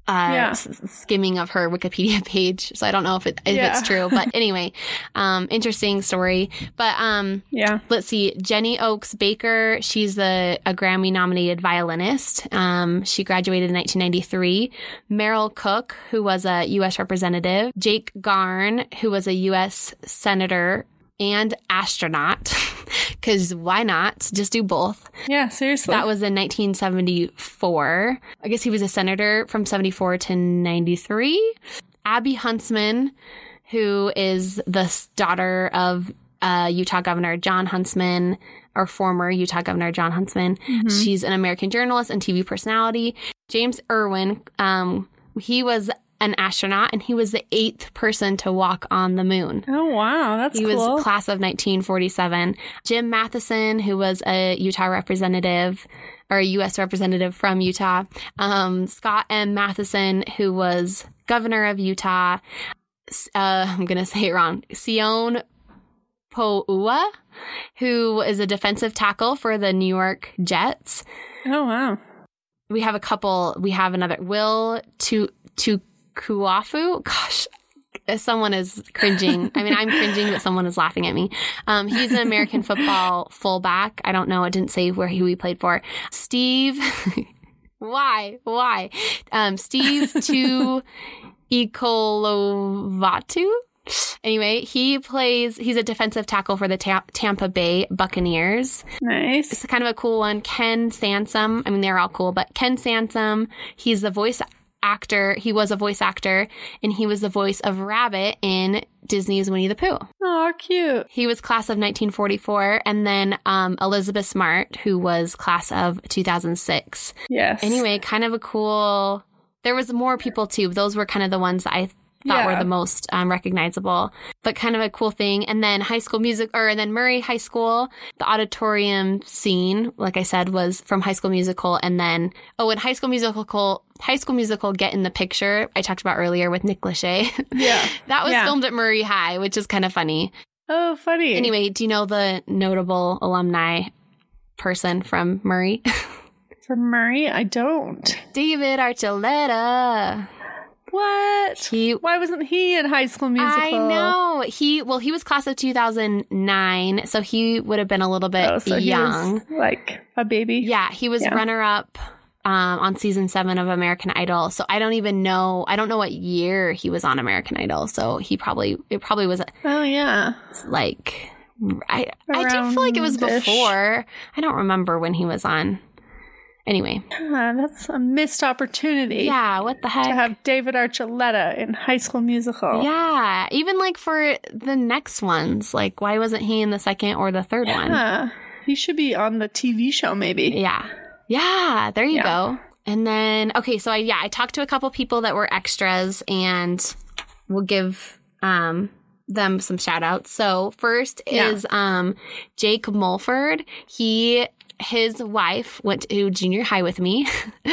[0.08, 0.50] uh, Yeah.
[0.52, 2.72] s- skimming of her Wikipedia page.
[2.76, 3.70] So I don't know if it, if Yeah.
[3.78, 4.72] it's true, but anyway,
[5.14, 6.50] um, interesting story.
[6.78, 7.80] But, um, Yeah.
[7.90, 9.78] let's see, Jenny Oaks Baker.
[9.82, 12.52] She's a, a Grammy nominated violinist.
[12.52, 14.72] Um, she graduated in 1993.
[15.10, 16.98] Merrill Cook, who was a U.S.
[16.98, 17.72] representative.
[17.78, 19.94] Jake Garn, who was a U.S.
[20.06, 20.86] senator
[21.20, 22.54] and astronaut.
[23.10, 24.32] Because why not?
[24.34, 25.12] Just do both.
[25.28, 25.50] Yeah.
[25.50, 25.92] Seriously.
[25.92, 28.20] That was in 1974.
[28.44, 31.56] I guess he was a senator from 74 to 93.
[32.06, 33.12] Abby Huntsman,
[33.70, 36.12] who is the daughter of
[36.42, 38.38] uh, Utah Governor Jon Huntsman,
[38.74, 40.58] or former Utah Governor Jon Huntsman.
[40.90, 43.16] She's an American journalist and TV personality.
[43.50, 45.10] James Irwin, um,
[45.40, 45.90] he was
[46.22, 49.64] an astronaut and he was the eighth person to walk on the moon.
[49.68, 50.38] oh, wow.
[50.38, 50.70] That's cool.
[50.70, 50.96] He cool.
[50.96, 52.56] was class of 1947.
[52.84, 55.88] Jim Matheson, who was a Utah representative
[56.30, 56.78] or a U.S.
[56.78, 58.04] representative from Utah.
[58.38, 59.54] Um, Scott M.
[59.54, 62.38] Matheson, who was governor of Utah.
[62.38, 62.40] Uh,
[63.36, 64.64] I'm going to say it wrong.
[64.74, 65.44] Sione
[66.32, 67.10] Pouha,
[67.78, 71.04] who is a defensive tackle for the New York Jets.
[71.46, 71.98] oh, wow.
[72.70, 73.56] We have a couple.
[73.60, 75.82] We have another Will to to
[76.20, 77.04] Kuafu.
[77.04, 77.48] Gosh,
[78.18, 79.52] someone is cringing.
[79.56, 81.30] I mean, I'm cringing, but someone is laughing at me.
[81.68, 84.02] Um, he's an American football fullback.
[84.04, 84.44] I don't know.
[84.44, 85.82] It didn't say where he, played for.
[86.12, 86.78] Steve.
[87.80, 88.40] why?
[88.44, 88.90] Why?
[89.32, 90.84] Um, Steve to
[91.52, 93.50] Ikolovatu.
[94.24, 95.58] Anyway, he plays.
[95.58, 98.84] He's a defensive tackle for the Ta- Tampa Bay Buccaneers.
[99.02, 99.52] Nice.
[99.52, 100.42] It's kind of a cool one.
[100.42, 101.64] Ken Sansom.
[101.66, 104.42] I mean, they're all cool, but Ken Sansom, he's the voice
[104.84, 105.36] actor.
[105.36, 106.48] He was a voice actor,
[106.84, 109.98] and he was the voice of Rabbit in Disney's Winnie the Pooh.
[110.22, 111.08] Oh, cute.
[111.10, 117.14] He was class of 1944, and then um, Elizabeth Smart, who was class of 2006.
[117.30, 117.64] Yes.
[117.64, 119.24] Anyway, kind of a cool.
[119.64, 120.70] There was more people too.
[120.70, 121.90] Those were kind of the ones that I
[122.28, 124.12] thought were the most um, recognizable,
[124.44, 125.46] but kind of a cool thing.
[125.46, 130.18] And then High School Music, or and then Murray High School, the auditorium scene, like
[130.18, 131.80] I said, was from High School Musical.
[131.82, 135.70] And then oh, and High School Musical, High School Musical, Get in the Picture.
[135.76, 137.30] I talked about earlier with Nick Lachey.
[137.54, 137.86] Yeah.
[138.08, 138.46] that was Yeah.
[138.46, 140.32] filmed at Murray High, which is kind of funny.
[140.68, 141.34] Oh, funny.
[141.36, 143.84] Anyway, do you know the notable alumni
[144.58, 145.82] person from Murray?
[146.68, 148.16] from Murray, I don't.
[148.34, 150.28] David Archuleta.
[150.92, 151.58] What?
[151.66, 153.62] He Why wasn't he in High School Musical?
[153.62, 154.44] I know.
[154.48, 158.50] He well, he was class of 2009, so he would have been a little bit
[158.50, 159.42] Oh, so young.
[159.50, 160.56] like a baby.
[160.58, 161.34] Yeah, he was Yeah.
[161.34, 161.98] runner up
[162.46, 164.50] um, on season seven of American Idol.
[164.50, 165.66] So I don't even know.
[165.68, 167.88] I don't know what year he was on American Idol.
[167.88, 170.34] So he probably it probably was Oh yeah.
[170.68, 171.30] like
[171.90, 174.06] I I do feel like it was before.
[174.38, 175.80] I don't remember when he was on.
[176.70, 179.24] Anyway, Ah, that's a missed opportunity.
[179.24, 179.60] yeah.
[179.62, 180.06] What the heck?
[180.06, 182.84] To have David Archuleta in High School Musical.
[182.84, 187.32] Yeah, even like for the next ones, like why wasn't he in the second or
[187.32, 188.32] the third one?
[188.68, 190.50] He should be on the TV show, maybe.
[190.50, 190.86] Yeah.
[191.28, 192.24] Yeah, there you Yeah.
[192.24, 192.60] go.
[192.86, 196.22] And then okay, so I yeah, I talked to a couple people that were extras
[196.28, 196.80] and
[197.48, 198.92] we'll give um
[199.28, 200.32] them some shout outs.
[200.32, 201.50] So first Yeah.
[201.50, 202.16] is um
[202.58, 203.66] Jake Mulford.
[203.88, 204.48] He
[204.80, 207.28] his wife went to junior high with me.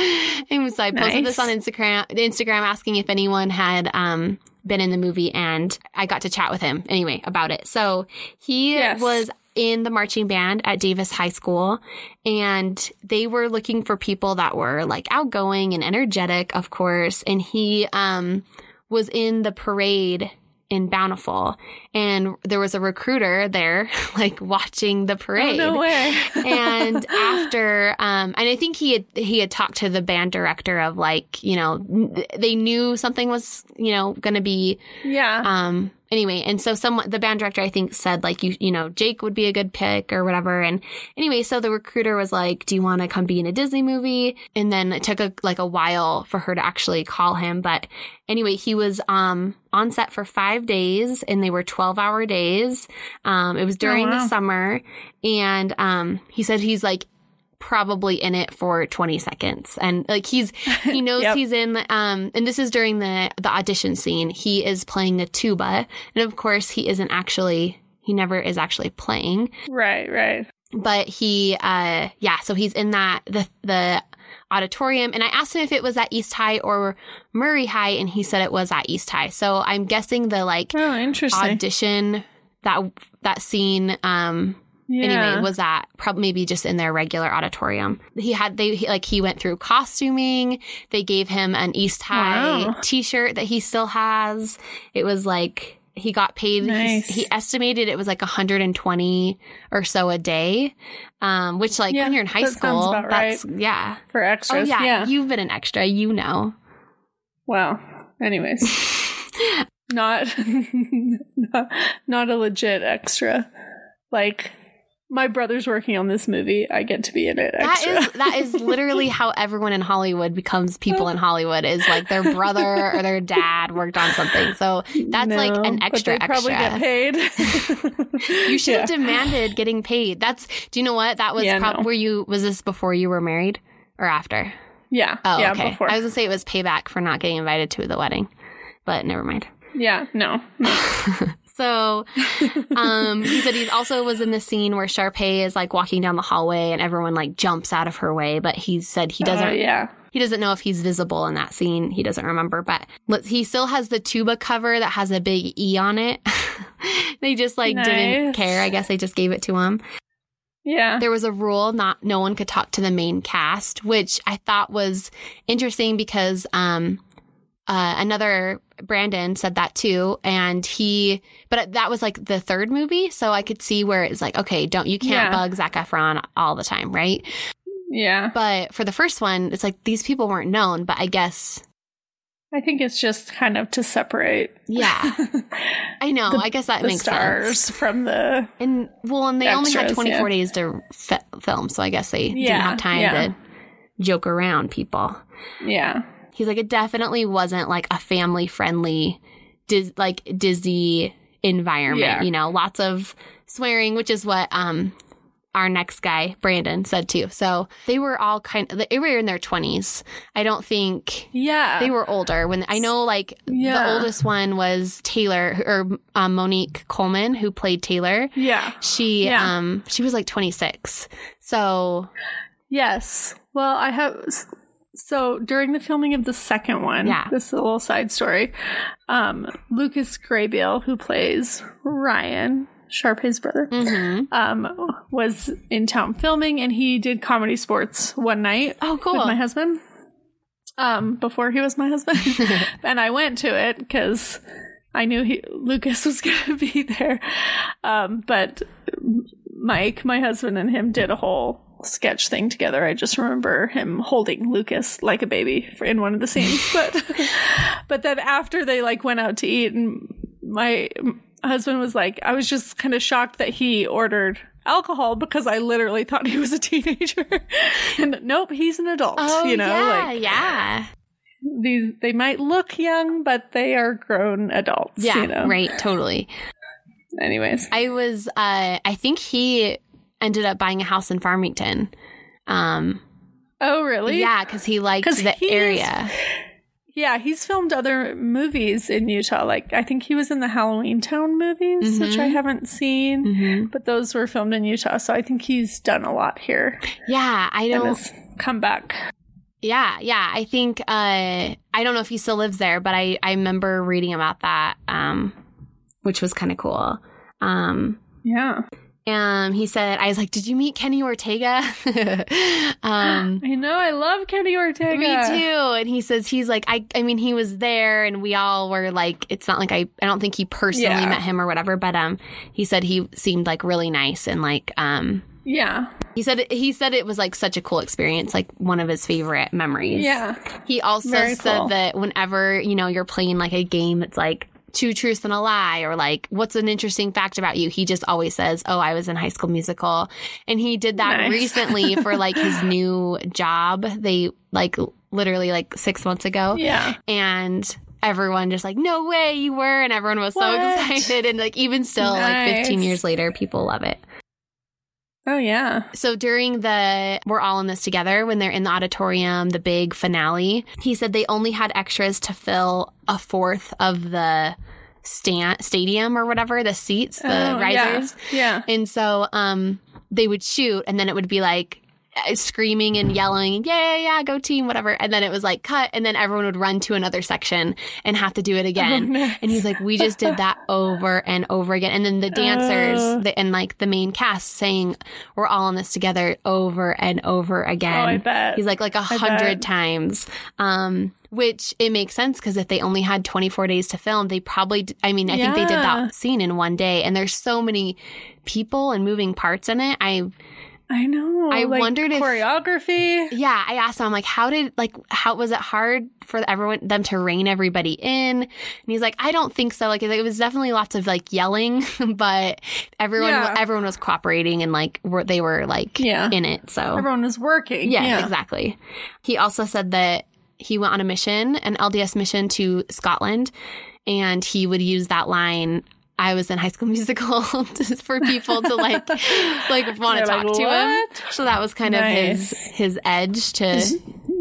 [0.50, 4.90] and so I posted this on Instagram Instagram asking if anyone had um been in
[4.90, 7.66] the movie and I got to chat with him anyway about it.
[7.68, 8.06] So
[8.38, 9.00] he Yes.
[9.00, 11.78] was in the marching band at Davis High School
[12.26, 17.22] and they were looking for people that were like outgoing and energetic, of course.
[17.22, 18.42] And he um
[18.88, 20.30] was in the parade
[20.68, 21.56] in Bountiful
[21.94, 23.88] and there was a recruiter there
[24.18, 26.12] like watching the Oh, parade no way.
[26.34, 30.80] and after um and i think he had he had talked to the band director
[30.80, 35.42] of like you know n- they knew something was you know gonna be yeah.
[35.44, 38.88] um anyway and so someone the band director i think said like you you know
[38.90, 40.62] jake would be a good pick or whatever.
[40.62, 40.82] And
[41.16, 43.82] anyway so the recruiter was like do you want to come be in a disney
[43.82, 44.36] movie?
[44.54, 47.60] And then it took a like a while for her to actually call him.
[47.60, 47.86] But
[48.28, 52.88] anyway he was um on set for five days and they were 12 hour days.
[53.24, 54.18] Um it was during wow.
[54.22, 54.80] the summer.
[55.22, 57.06] And um he said he's like
[57.58, 60.50] probably in it for 20 seconds and like he's
[60.84, 61.36] he knows Yep.
[61.36, 65.26] he's in um and this is during the the audition scene he is playing the
[65.26, 70.46] tuba and of course he isn't actually he never is actually playing right, right.
[70.72, 74.02] but he uh yeah so he's in that the the
[74.50, 76.94] auditorium and i asked him if it was at east high or
[77.32, 80.72] murray high and he said it was at east high so i'm guessing the like
[80.74, 81.50] Oh, interesting.
[81.50, 82.22] audition
[82.62, 82.80] that
[83.22, 84.54] that scene um
[84.88, 85.04] yeah.
[85.04, 89.04] anyway was that probably maybe just in their regular auditorium he had they he, like
[89.04, 90.58] he went through costuming
[90.90, 92.76] they gave him an east high Wow.
[92.82, 94.58] t-shirt that he still has
[94.94, 97.08] it was like he got paid he- Nice.
[97.08, 99.38] he, estimated it was like 120
[99.72, 100.74] or so a day
[101.22, 103.58] um which like Yeah, when you're in high that school about that's right.
[103.58, 104.68] yeah for oh extras.
[104.68, 105.06] yeah, yeah.
[105.06, 106.54] you've been an extra you know
[107.48, 107.78] Wow.
[108.20, 108.60] Anyways,
[109.92, 110.26] not,
[111.36, 111.68] not
[112.08, 113.48] not a legit extra.
[114.10, 114.50] Like
[115.08, 116.68] my brother's working on this movie.
[116.70, 117.54] I get to be in it.
[117.56, 117.92] That Extra.
[118.00, 122.22] is that is literally how everyone in Hollywood becomes people in Hollywood is like their
[122.34, 124.54] brother or their dad worked on something.
[124.54, 126.78] So that's like No, an but extra probably extra.
[126.78, 128.10] get paid.
[128.50, 130.18] You should have demanded getting paid.
[130.20, 131.18] That's do you know what?
[131.18, 131.82] That was Yeah, prob- no.
[131.84, 133.60] were you was this before you were married
[133.98, 134.52] or after?
[134.90, 135.18] Yeah.
[135.24, 135.52] Oh, yeah.
[135.52, 135.70] okay.
[135.70, 135.88] Before.
[135.90, 138.28] I was gonna say it was payback for not getting invited to the wedding.
[138.84, 139.46] But never mind.
[139.74, 140.06] yeah.
[140.14, 140.40] No.
[141.56, 142.04] So,
[142.76, 146.16] um, he said he also was in the scene where Sharpay is like walking down
[146.16, 149.48] the hallway and everyone like jumps out of her way, but he said he doesn't
[149.48, 149.88] Oh, yeah.
[150.12, 151.90] He doesn't know if he's visible in that scene.
[151.90, 152.86] He doesn't remember, but
[153.24, 156.20] he still has the tuba cover that has a big E on it.
[157.20, 158.62] they just like didn't care.
[158.62, 159.80] I guess they just gave it to him.
[160.64, 160.98] Yeah.
[160.98, 164.36] There was a rule not no one could talk to the main cast, which I
[164.44, 165.10] thought was
[165.46, 166.98] interesting because um
[167.68, 173.10] uh, another Brandon said that too, and he, but that was like the third movie,
[173.10, 175.30] so I could see where it's like, okay, don't you can't Yeah.
[175.32, 177.24] bug Zac Efron all the time, right?
[177.90, 178.30] Yeah.
[178.34, 181.62] But for the first one, it's like these people weren't known, but I guess
[182.54, 184.56] I think it's just kind of to separate.
[184.68, 185.12] Yeah.
[186.00, 186.30] I know.
[186.30, 187.76] The- I guess that the makes stars sense.
[187.76, 190.36] from the And well, and they only had 24 yeah.
[190.36, 193.26] days to fi- film, so I guess they didn't have time yeah.
[193.28, 193.34] to
[194.00, 195.16] joke around people.
[195.64, 196.02] yeah.
[196.36, 199.20] He's like, it definitely wasn't like a family friendly,
[199.66, 202.00] dis- like dizzy environment.
[202.00, 202.22] Yeah.
[202.22, 203.14] You know, lots of
[203.46, 204.92] swearing, which is what um
[205.54, 207.28] our next guy Brandon said too.
[207.30, 210.02] So they were all kind of they were in their 20s.
[210.34, 211.80] I don't think Yeah.
[211.80, 216.84] they were older when I know like the oldest one was Taylor or um, Monique
[216.88, 218.28] Coleman who played Taylor.
[218.34, 218.72] yeah.
[218.82, 219.56] She Yeah.
[219.56, 221.08] um she was like 26.
[221.40, 222.10] So
[222.68, 223.34] Yes.
[223.54, 224.16] Well, I have.
[224.96, 227.28] So during the filming of the second one, Yeah.
[227.30, 228.52] this is a little side story.
[229.08, 234.26] Um, Lucas Grabeel, who plays Ryan Sharpay's brother, mhm.
[234.32, 234.68] um,
[235.10, 239.14] was in town filming, and he did comedy sports one night oh cool.
[239.14, 239.80] with my husband.
[240.78, 242.18] um, before he was my husband,
[242.82, 244.40] and I went to it because
[244.94, 247.20] I knew he Lucas was going to be there.
[247.84, 248.62] Um, but
[249.54, 252.84] Mike, my husband, and him did a whole sketch thing together.
[252.84, 256.60] I just remember him holding Lucas like a baby in one of the scenes.
[256.72, 257.04] But
[257.88, 260.12] but then after they like went out to eat, and
[260.42, 260.88] my
[261.42, 265.58] husband was like, I was just kind of shocked that he ordered alcohol because I
[265.58, 267.26] literally thought he was a teenager.
[267.98, 269.16] and nope, he's an adult.
[269.18, 270.86] Oh, you know, yeah, like yeah.
[271.62, 275.02] these they might look young, but they are grown adults.
[275.02, 275.46] Yeah, you know?
[275.46, 276.28] right, totally.
[277.20, 279.78] Anyways, I was uh I think he
[280.20, 281.88] ended up buying a house in Farmington.
[282.46, 283.00] Um
[283.60, 284.18] oh really?
[284.20, 286.10] yeah, cuz he liked 'Cause the area.
[286.94, 289.44] Yeah, he's filmed other movies in Utah.
[289.44, 292.20] Like I think he was in the Halloweentown movies, which Mm-hmm.
[292.22, 294.96] I haven't seen, but those were filmed in Utah.
[294.96, 297.98] So I think he's done a lot here Yeah, I don't
[298.38, 298.94] come back.
[299.60, 300.30] Yeah, yeah.
[300.32, 303.82] I think uh I don't know if he still lives there, but I I remember
[303.84, 305.32] reading about that um
[306.02, 306.98] which was kind of cool.
[307.42, 308.62] Um Yeah,
[309.06, 311.62] um he said I was like, "Did you meet Kenny Ortega?"
[312.82, 313.72] um I know.
[313.78, 314.98] I love Kenny Ortega.
[314.98, 315.74] Me too.
[315.78, 318.90] And he says he's like I I mean he was there and we all were
[318.90, 321.08] like it's not like I I don't think he personally Yeah.
[321.08, 322.18] met him or whatever, but um
[322.52, 326.92] he said he seemed like really nice and like um Yeah, he said he said
[326.94, 330.02] it was like such a cool experience, like one of his favorite memories.
[330.02, 330.34] yeah,
[330.64, 331.68] He also Very said cool.
[331.68, 335.40] that whenever, you know, you're playing like a game, it's like two truths and a
[335.40, 337.70] lie or like what's an interesting fact about you.
[337.70, 340.08] He just always says, "Oh, I was in High School Musical."
[340.46, 341.30] And he did that Nice.
[341.30, 343.82] recently for like his new job.
[343.82, 344.76] They like
[345.10, 346.56] literally like 6 months ago.
[346.58, 346.94] yeah.
[347.08, 347.64] And
[348.02, 351.82] everyone just like, "No way you were." And everyone was so excited and like even
[351.84, 353.98] still like 15 years later, people love it.
[355.26, 355.82] Oh yeah.
[355.92, 359.92] So during the We're All in This Together, when they're in the auditorium, the big
[359.94, 364.54] finale, he said they only had extras to fill a fourth of the
[365.02, 367.94] stand, stadium or whatever, the seats, the Oh, yeah.
[367.94, 368.16] risers.
[368.32, 368.62] Yeah.
[368.68, 371.82] And so um, they would shoot, and then it would be like
[372.34, 374.90] screaming and yelling, yeah, yeah, yeah, go team, whatever.
[374.90, 378.16] And then it was like cut, and then everyone would run to another section and
[378.16, 379.16] have to do it again.
[379.16, 379.32] Oh.
[379.42, 381.92] And he's like, we just did that over and over again.
[381.92, 383.18] And then the dancers Uh.
[383.18, 384.96] the, and like the main cast saying,
[385.34, 388.00] we're all in this together over and over again.
[388.00, 388.56] Oh, I bet.
[388.56, 390.26] He's like, like a hundred times.
[390.58, 394.38] Um, which it makes sense because if they only had 24 days to film, they
[394.40, 397.02] probably, I mean, I think they did that scene in one day.
[397.02, 397.96] And there's so many
[398.44, 399.98] people and moving parts in it.
[400.00, 400.30] I,
[400.88, 401.50] I know.
[401.50, 403.28] I like, wondered if- choreography.
[403.32, 406.78] yeah, I asked him, I'm like, how did, like, how was it hard for everyone,
[406.82, 408.42] them to rein everybody in?
[408.42, 408.48] And
[408.86, 409.88] he's like, I don't think so.
[409.88, 411.84] Like, it was definitely lots of like yelling,
[412.14, 412.60] but
[413.00, 413.54] everyone, Yeah.
[413.58, 416.30] everyone was cooperating and like, were, they were like Yeah.
[416.32, 416.70] in it.
[416.70, 417.90] So, Everyone was working.
[417.90, 418.22] yeah, yeah.
[418.22, 418.78] exactly.
[419.22, 420.26] He also said that
[420.58, 423.50] he went on a mission, an LDS mission to Scotland,
[424.06, 425.82] and he would use that line.
[426.18, 427.42] I was in High School Musical
[427.74, 429.08] just for people to like,
[429.70, 431.06] like want to talk like, to him.
[431.30, 433.82] So that was kind of his his edge to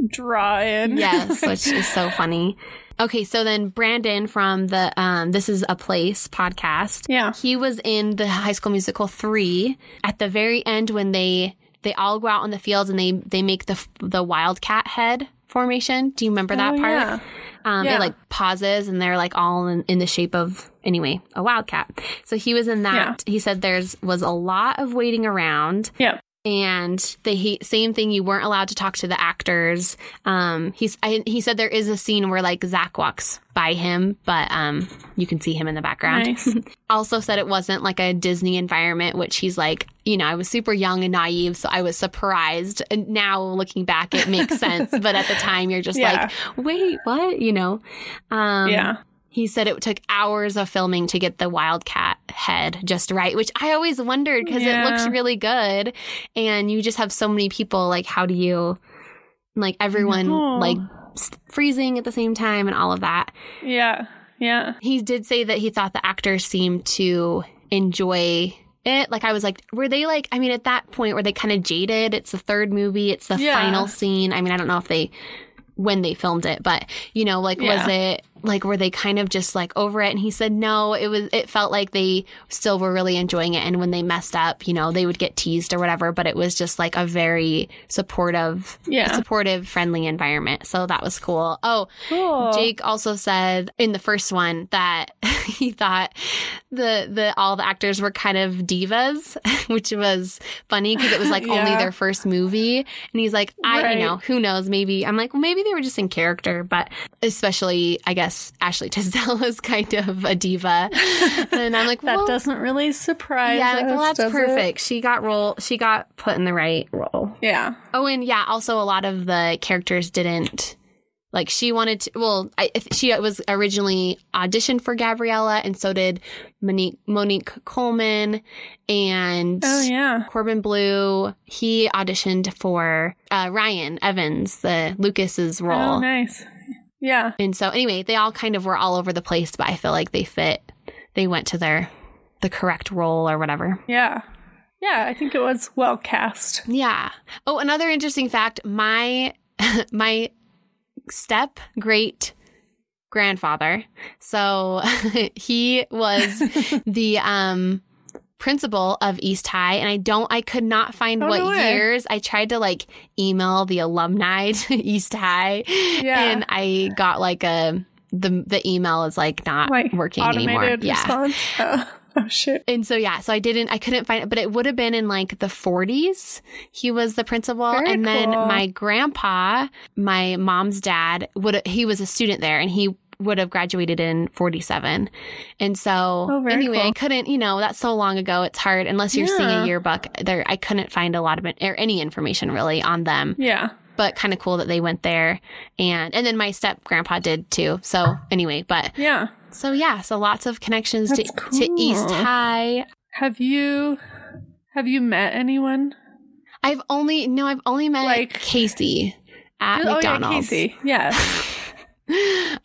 [0.07, 0.97] Draw in.
[0.97, 2.57] yes, which is so funny.
[2.97, 7.07] Okay, so then Brandon from the um, This Is a Place podcast.
[7.09, 7.34] Yeah.
[7.34, 11.93] He was in the High School Musical 3 at the very end when they they
[11.95, 16.10] all go out on the fields and they they make the the wildcat head formation.
[16.10, 16.91] Do you remember that Oh, part?
[16.91, 17.20] yeah.
[17.64, 17.95] Um, Yeah.
[17.95, 21.89] It like pauses and they're like all in, in the shape of anyway a wildcat.
[22.26, 23.24] So he was in that.
[23.26, 26.20] He said there's was a lot of waiting around Yeah.
[26.45, 30.97] And the he, same thing you weren't allowed to talk to the actors um he's
[31.01, 34.87] I, he said there is a scene where like zac walks by him but um
[35.15, 36.55] you can see him in the background Nice.
[36.89, 40.47] also said it wasn't like a disney environment which he's like you know i was
[40.47, 44.91] super young and naive so i was surprised and now looking back it makes sense
[45.01, 46.29] but at the time you're just Yeah.
[46.57, 47.81] like wait what you know
[48.29, 48.97] um yeah.
[49.36, 53.51] He said it took hours of filming to get the wildcat head just right, which
[53.59, 55.91] I always wondered because it looks really good.
[56.38, 57.89] And you just have so many people.
[57.89, 58.77] Like, how do you,
[59.53, 60.57] like, everyone, know.
[60.57, 60.77] like,
[61.51, 63.33] freezing at the same time and all of that.
[63.61, 64.05] Yeah.
[64.39, 64.75] Yeah.
[64.79, 68.55] He did say that he thought the actors seemed to enjoy
[68.86, 69.11] it.
[69.11, 71.51] Like, I was like, were they like, I mean, at that point, were they kind
[71.51, 72.13] of jaded?
[72.13, 73.61] It's the third movie, it's the Yeah.
[73.61, 74.31] final scene.
[74.31, 75.11] I mean, I don't know if they,
[75.75, 79.29] when they filmed it, but, you know, like, was it, like, were they kind of
[79.29, 80.09] just like over it?
[80.11, 83.65] And he said, no, it was, it felt like they still were really enjoying it.
[83.65, 86.35] And when they messed up, you know, they would get teased or whatever, but it
[86.35, 89.11] was just like a very supportive, Yeah.
[89.15, 90.65] supportive, friendly environment.
[90.67, 91.57] So that was cool.
[91.63, 92.53] Oh, Cool.
[92.53, 95.11] Jake also said in the first one that
[95.45, 96.13] he thought
[96.71, 99.37] the the all the actors were kind of divas,
[99.69, 100.39] which was
[100.69, 102.79] funny because it was like only their first movie.
[102.79, 103.97] And he's like, I Right.
[103.97, 106.89] you know who knows maybe I'm like well maybe they were just in character, but
[107.23, 110.89] especially, I guess, Ashley Tisdale is kind of a diva.
[111.51, 114.36] and I'm like, That well, doesn't really surprise yeah, like, well, that's does it?
[114.36, 114.79] perfect.
[114.79, 117.36] She got role, she got put in the right role.
[117.41, 117.75] Yeah.
[117.93, 120.75] Oh, and yeah, also a lot of the characters didn't
[121.36, 122.11] like she wanted to.
[122.15, 126.21] Well, I, she was originally auditioned for Gabriella, and so did
[126.61, 128.41] Monique Monique Coleman
[128.88, 130.23] and Oh yeah.
[130.29, 131.33] Corbin Bleu.
[131.43, 135.95] He auditioned for uh, Ryan Evans, the Lucas's role.
[135.95, 136.45] Oh nice.
[137.06, 137.34] Yeah.
[137.38, 139.91] And so anyway, they all kind of were all over the place, but I feel
[139.91, 140.72] like they fit.
[141.14, 141.91] They went to their
[142.41, 143.80] the correct role or whatever.
[143.88, 144.22] Yeah.
[144.82, 146.64] Yeah, I think it was well cast.
[146.68, 147.12] Yeah.
[147.45, 149.36] Oh, another interesting fact, my
[149.91, 150.32] my
[151.12, 152.34] step great
[153.12, 153.86] grandfather.
[154.20, 154.82] So
[155.36, 156.39] he was
[156.88, 157.84] the um
[158.38, 162.05] principal of East High and I don't I could not find Oh, what no years.
[162.09, 162.86] I tried to like
[163.17, 166.31] email the alumni to East High Yeah.
[166.31, 170.77] and I got like a the the email is like not Like working automated anymore.
[170.81, 170.93] Yeah.
[170.93, 171.36] response.
[171.59, 172.63] Oh, oh shit.
[172.67, 174.93] And so yeah, so I didn't I couldn't find it, but it would have been
[174.93, 176.41] in like the 40s.
[176.71, 179.67] He was the principal Very and then my grandpa,
[179.97, 184.28] my mom's dad, would he was a student there and he would have graduated in
[184.30, 185.09] 47.
[185.59, 188.43] And so Oh, anyway, I couldn't, you know, that's so long ago.
[188.43, 190.43] It's hard unless you're seeing a yearbook there.
[190.47, 193.70] I couldn't find a lot of it or any information really on them, Yeah.
[193.97, 195.39] but kind of cool that they went there.
[195.80, 197.80] And, and then my step grandpa did too.
[197.82, 199.28] So anyway, but Yeah.
[199.51, 202.09] so yeah, so lots of connections to, That's to East.
[202.11, 202.86] High.
[203.11, 203.97] Have you
[204.74, 205.95] have you met anyone?
[206.63, 209.13] I've only no, I've only met Like- KayCee
[209.61, 210.51] at oh McDonald's.
[210.51, 210.76] yeah, KayCee.
[210.84, 211.51] Yes.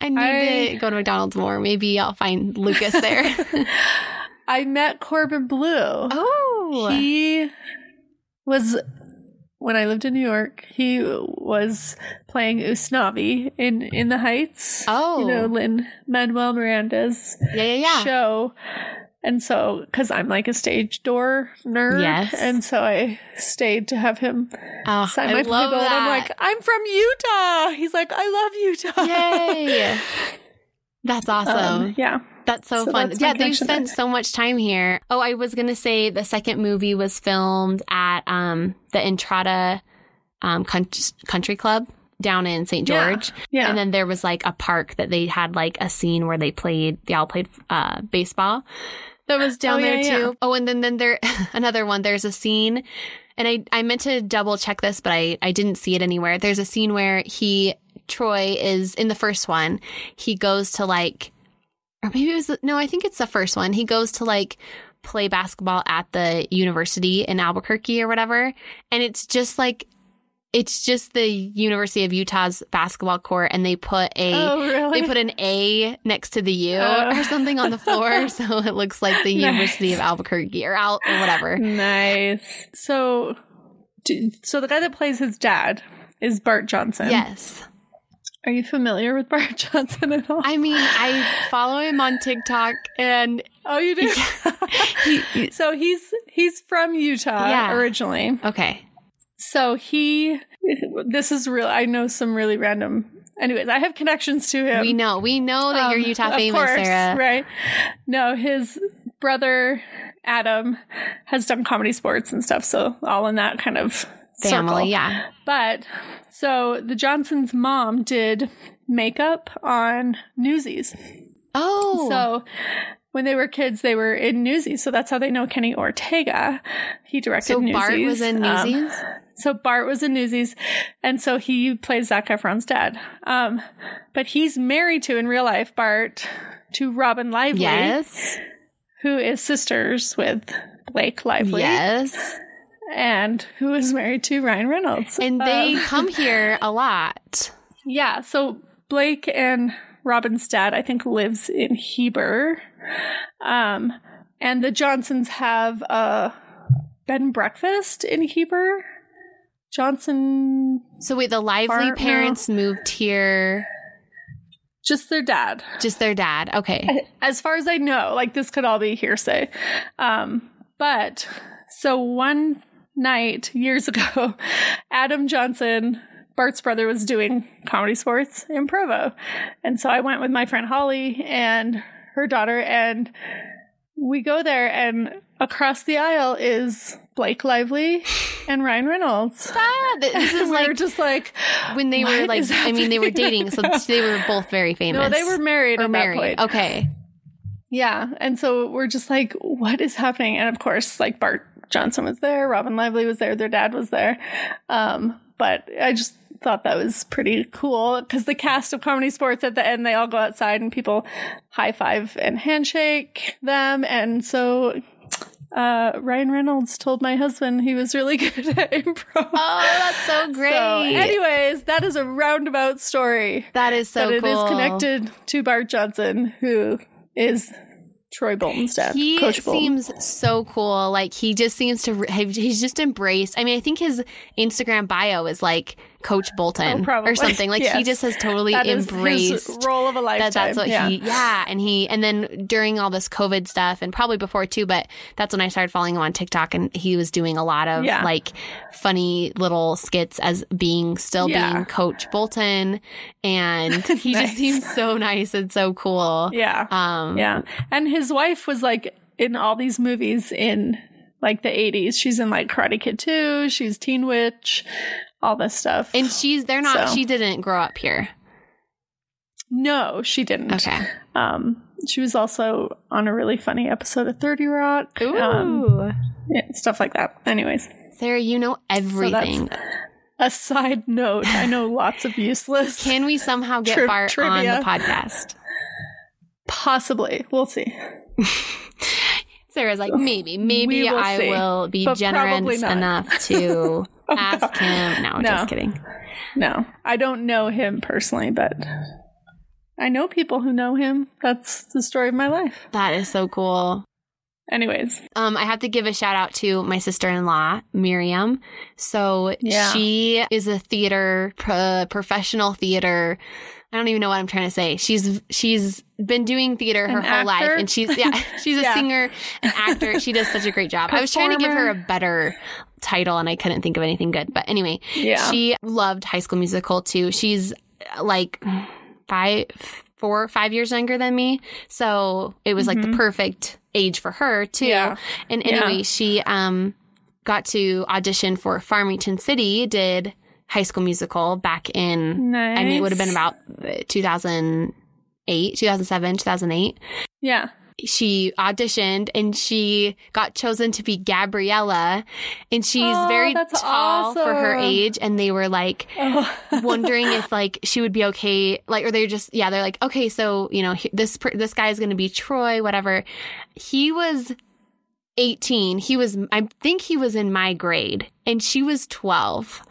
[0.01, 1.59] I need I- to go to McDonald's more.
[1.59, 3.23] Maybe I'll find Lucas there.
[4.47, 6.09] I met Corbin Bleu.
[6.11, 7.49] oh, He
[8.45, 8.77] was
[9.59, 10.65] when I lived in New York.
[10.73, 11.95] He was
[12.27, 14.83] playing Usnavi in in the Heights.
[14.87, 15.19] Oh.
[15.19, 18.03] you know Lynn Manuel Miranda's yeah, yeah, yeah.
[18.03, 18.53] show.
[19.23, 22.33] And so, because I'm like a stage door nerd, Yes.
[22.33, 24.49] and so I stayed to have him
[24.87, 25.79] Oh, sign I my playbill.
[25.79, 27.69] And I'm like, I'm from Utah.
[27.77, 28.51] He's like, I love
[28.95, 29.03] Utah.
[29.03, 29.99] yay!
[31.03, 31.55] That's awesome.
[31.83, 32.19] Um, yeah.
[32.45, 33.09] that's so, so fun.
[33.09, 33.95] that's Yeah, they've spent there.
[33.95, 35.01] so much time here.
[35.09, 39.81] Oh, I was gonna say the second movie was filmed at um the Entrada
[40.43, 41.87] um country, club
[42.21, 42.87] down in St.
[42.87, 43.13] Yeah.
[43.13, 43.31] George.
[43.49, 43.67] Yeah.
[43.69, 46.51] And then there was like a park that they had like a scene where they
[46.51, 48.63] played, they all played uh, baseball.
[49.31, 50.23] That was oh, down Oh, there yeah, too.
[50.23, 50.31] yeah.
[50.41, 51.19] Oh, and then then there
[51.53, 52.01] another one.
[52.01, 52.83] There's a scene,
[53.37, 56.37] and I I meant to double check this, but I I didn't see it anywhere.
[56.37, 57.75] There's a scene where he
[58.07, 59.79] Troy is in the first one.
[60.15, 61.31] He goes to like,
[62.03, 62.77] or maybe it was no.
[62.77, 63.73] I think it's the first one.
[63.73, 64.57] He goes to like
[65.03, 68.53] play basketball at the university in Albuquerque or whatever,
[68.91, 69.87] and it's just like.
[70.53, 74.99] It's just the University of Utah's basketball court, and they put a Oh, really?
[75.01, 77.11] they put an A next to the U Oh.
[77.17, 79.45] or something on the floor, so it looks like the Nice.
[79.45, 81.57] University of Albuquerque or Al or whatever.
[81.57, 82.67] nice.
[82.73, 83.35] So,
[84.43, 85.83] so the guy that plays his dad
[86.19, 87.09] is Bart Johnson.
[87.09, 87.63] Yes,
[88.45, 90.41] Are you familiar with Bart Johnson at all?
[90.43, 94.11] I mean I follow him on TikTok, and oh, you do.
[95.51, 97.71] so he's he's from Utah Yeah.
[97.73, 98.37] originally.
[98.43, 98.85] okay,
[99.43, 100.39] So he,
[101.05, 101.67] this is real.
[101.67, 103.09] I know some really random.
[103.39, 104.81] Anyways, I have connections to him.
[104.81, 107.15] we know we know that you're Um, Utah of famous, course, Sarah.
[107.17, 107.45] Right?
[108.05, 108.79] No, his
[109.19, 109.81] brother
[110.23, 110.77] Adam
[111.25, 114.05] has done comedy sports and stuff, so all in that kind of
[114.41, 114.85] Family, circle.
[114.87, 115.29] yeah.
[115.45, 115.87] But
[116.29, 118.49] so the Johnsons' mom did
[118.87, 120.95] makeup on Newsies.
[121.55, 122.43] Oh, So
[123.11, 126.61] when they were kids, they were in Newsies, so that's how they know Kenny Ortega.
[127.05, 127.73] He directed so Newsies.
[127.73, 129.01] Bart was in Um, Newsies.
[129.41, 130.55] So Bart was in Newsies,
[131.03, 132.99] and so he plays Zac Efron's dad.
[133.23, 133.61] Um,
[134.13, 136.27] but he's married to in real life Bart
[136.73, 138.37] to Robin Lively, yes,
[139.01, 140.43] who is sisters with
[140.91, 142.37] Blake Lively, yes,
[142.93, 145.19] and who is married to Ryan Reynolds.
[145.19, 147.51] and they Um, come here a lot.
[147.85, 148.21] yeah.
[148.21, 148.57] So
[148.89, 149.73] Blake and
[150.03, 152.61] Robin's dad, I think, lives in Heber,
[153.39, 153.93] um,
[154.39, 156.33] and the Johnsons have a
[157.07, 158.83] bed and breakfast in Heber.
[159.71, 161.95] Johnson, So wait, the Lively no.
[161.95, 163.67] parents moved here.
[164.85, 165.63] just their dad.
[165.79, 166.49] Just their dad.
[166.53, 167.07] Okay.
[167.21, 169.49] as far as I know, like this could all be hearsay.
[169.99, 171.27] Um, but
[171.69, 172.63] so one
[172.95, 174.33] night years ago,
[174.91, 176.01] Adam Johnson,
[176.35, 179.13] Bart's brother, was doing comedy sports in Provo.
[179.63, 181.81] And so I went with my friend Holly and
[182.15, 183.09] her daughter, and
[183.95, 188.05] we go there, and across the aisle is Blake Lively
[188.47, 189.51] and Ryan Reynolds.
[189.53, 191.33] Ah, this is like just like,
[191.73, 195.01] when they were like, I mean, they were dating, so they were both very famous.
[195.01, 196.19] no, they were married or at married.
[196.19, 196.49] that point.
[196.51, 196.89] Okay.
[197.71, 198.09] Yeah.
[198.17, 200.37] And so we're just like, what is happening?
[200.37, 203.89] And of course, like Bart Johnson was there, Robin Lively was there, their dad was
[203.89, 204.19] there.
[204.69, 209.43] Um, but I just thought that was pretty cool because the cast of Comedy Sports
[209.43, 211.05] at the end, they all go outside and people
[211.49, 213.83] high five and handshake them.
[213.85, 214.81] And so
[215.53, 219.29] uh, Ryan Reynolds told my husband he was really good at improv.
[219.33, 220.53] Oh, that's so great.
[220.53, 223.45] So, anyways, that is a roundabout story.
[223.53, 226.79] that is so but it is connected to Bart Johnson, who
[227.15, 227.51] is
[228.11, 228.93] Troy Bolton's dad.
[228.95, 229.81] He Coach Bolton.
[229.81, 230.91] seems so cool.
[230.91, 233.37] Like he just seems to have, he's just embraced.
[233.37, 234.03] I mean, I think his
[234.37, 237.49] Instagram bio is like Coach Bolton Oh, or something.
[237.49, 240.19] Like he just has totally That embraced role of a lifetime.
[240.31, 240.87] that that's what yeah.
[240.89, 244.65] he yeah and he and then during all this covid stuff and probably before too
[244.65, 247.67] but that's when i started following him on tiktok and he was doing a lot
[247.67, 248.03] of Yeah.
[248.03, 248.31] like
[248.73, 251.53] funny little skits as being still Yeah.
[251.53, 252.79] being coach bolton
[253.23, 254.23] and he Nice.
[254.27, 256.67] just seems so nice and so cool Yeah.
[256.71, 257.41] um yeah.
[257.71, 260.77] And his wife was like in all these movies in
[261.21, 261.93] like the 80s.
[261.95, 264.65] She's in like Karate Kid 2, she's Teen Witch,
[265.21, 265.91] all this stuff.
[265.93, 266.95] and she's they're not So.
[266.95, 268.09] she didn't grow up here
[269.53, 270.53] no, she didn't.
[270.53, 275.01] okay Um, she was also on a really funny episode of 30 Rock.
[275.01, 275.17] Ooh.
[275.17, 275.91] Um,
[276.29, 277.19] yeah, stuff like that.
[277.25, 277.67] Anyways,
[277.97, 279.49] sarah you know everything
[280.19, 281.25] a side note.
[281.27, 282.81] I know lots of useless.
[282.83, 285.35] can we somehow get Tri- bart on the podcast
[286.47, 287.25] Possibly.
[287.31, 287.75] We'll see.
[289.49, 291.29] Sarah's like, maybe, maybe will I see.
[291.29, 293.85] will be But generous enough to
[294.17, 295.03] ask him.
[295.03, 295.21] No, No.
[295.29, 295.79] just kidding.
[296.35, 298.53] No, I don't know him personally, but
[299.79, 301.07] I know people who know him.
[301.21, 302.67] That's the story of my life.
[302.71, 303.83] That is so cool.
[304.51, 308.41] Anyways, Um, I have to give a shout out to my sister in law, Miriam.
[308.75, 309.71] So Yeah.
[309.71, 313.17] she is a theater, pro- professional theater.
[313.73, 314.75] I don't even know what I'm trying to say.
[314.75, 318.11] She's she's been doing theater her An whole life, and she's yeah,
[318.43, 318.73] she's a Yeah.
[318.73, 319.09] singer,
[319.41, 319.97] an actor.
[320.01, 320.89] She does such a great job.
[320.91, 322.35] I was trying to give her a better
[322.81, 324.33] title, and I couldn't think of anything good.
[324.33, 325.29] But anyway, Yeah.
[325.31, 327.11] she loved High School Musical too.
[327.11, 327.53] She's
[327.97, 328.43] uh, like
[329.07, 329.45] five,
[329.95, 334.45] four, five years younger than me, so it was like the perfect age for her
[334.45, 334.65] too.
[334.65, 334.69] Mm-hmm.
[334.69, 334.95] Yeah.
[335.29, 335.63] And Yeah.
[335.65, 336.73] anyway, she um
[337.23, 339.67] got to audition for Farmington City.
[339.67, 340.13] Did
[340.47, 342.57] High School Musical back in nice.
[342.59, 346.79] I mean, it would have been about uh, 2008, 2007, 2008.
[347.21, 347.49] yeah.
[347.87, 352.03] She auditioned and she got chosen to be Gabriella.
[352.51, 354.97] And she's Oh, very tall for her age.
[355.01, 356.37] And they were like, Oh.
[356.63, 360.09] wondering if like she would be okay like or they're just yeah they're like okay
[360.09, 363.03] so you know this this guy is going to be Troy whatever
[363.55, 364.33] he was
[365.17, 369.61] 18 he was I think he was in my grade and she was 12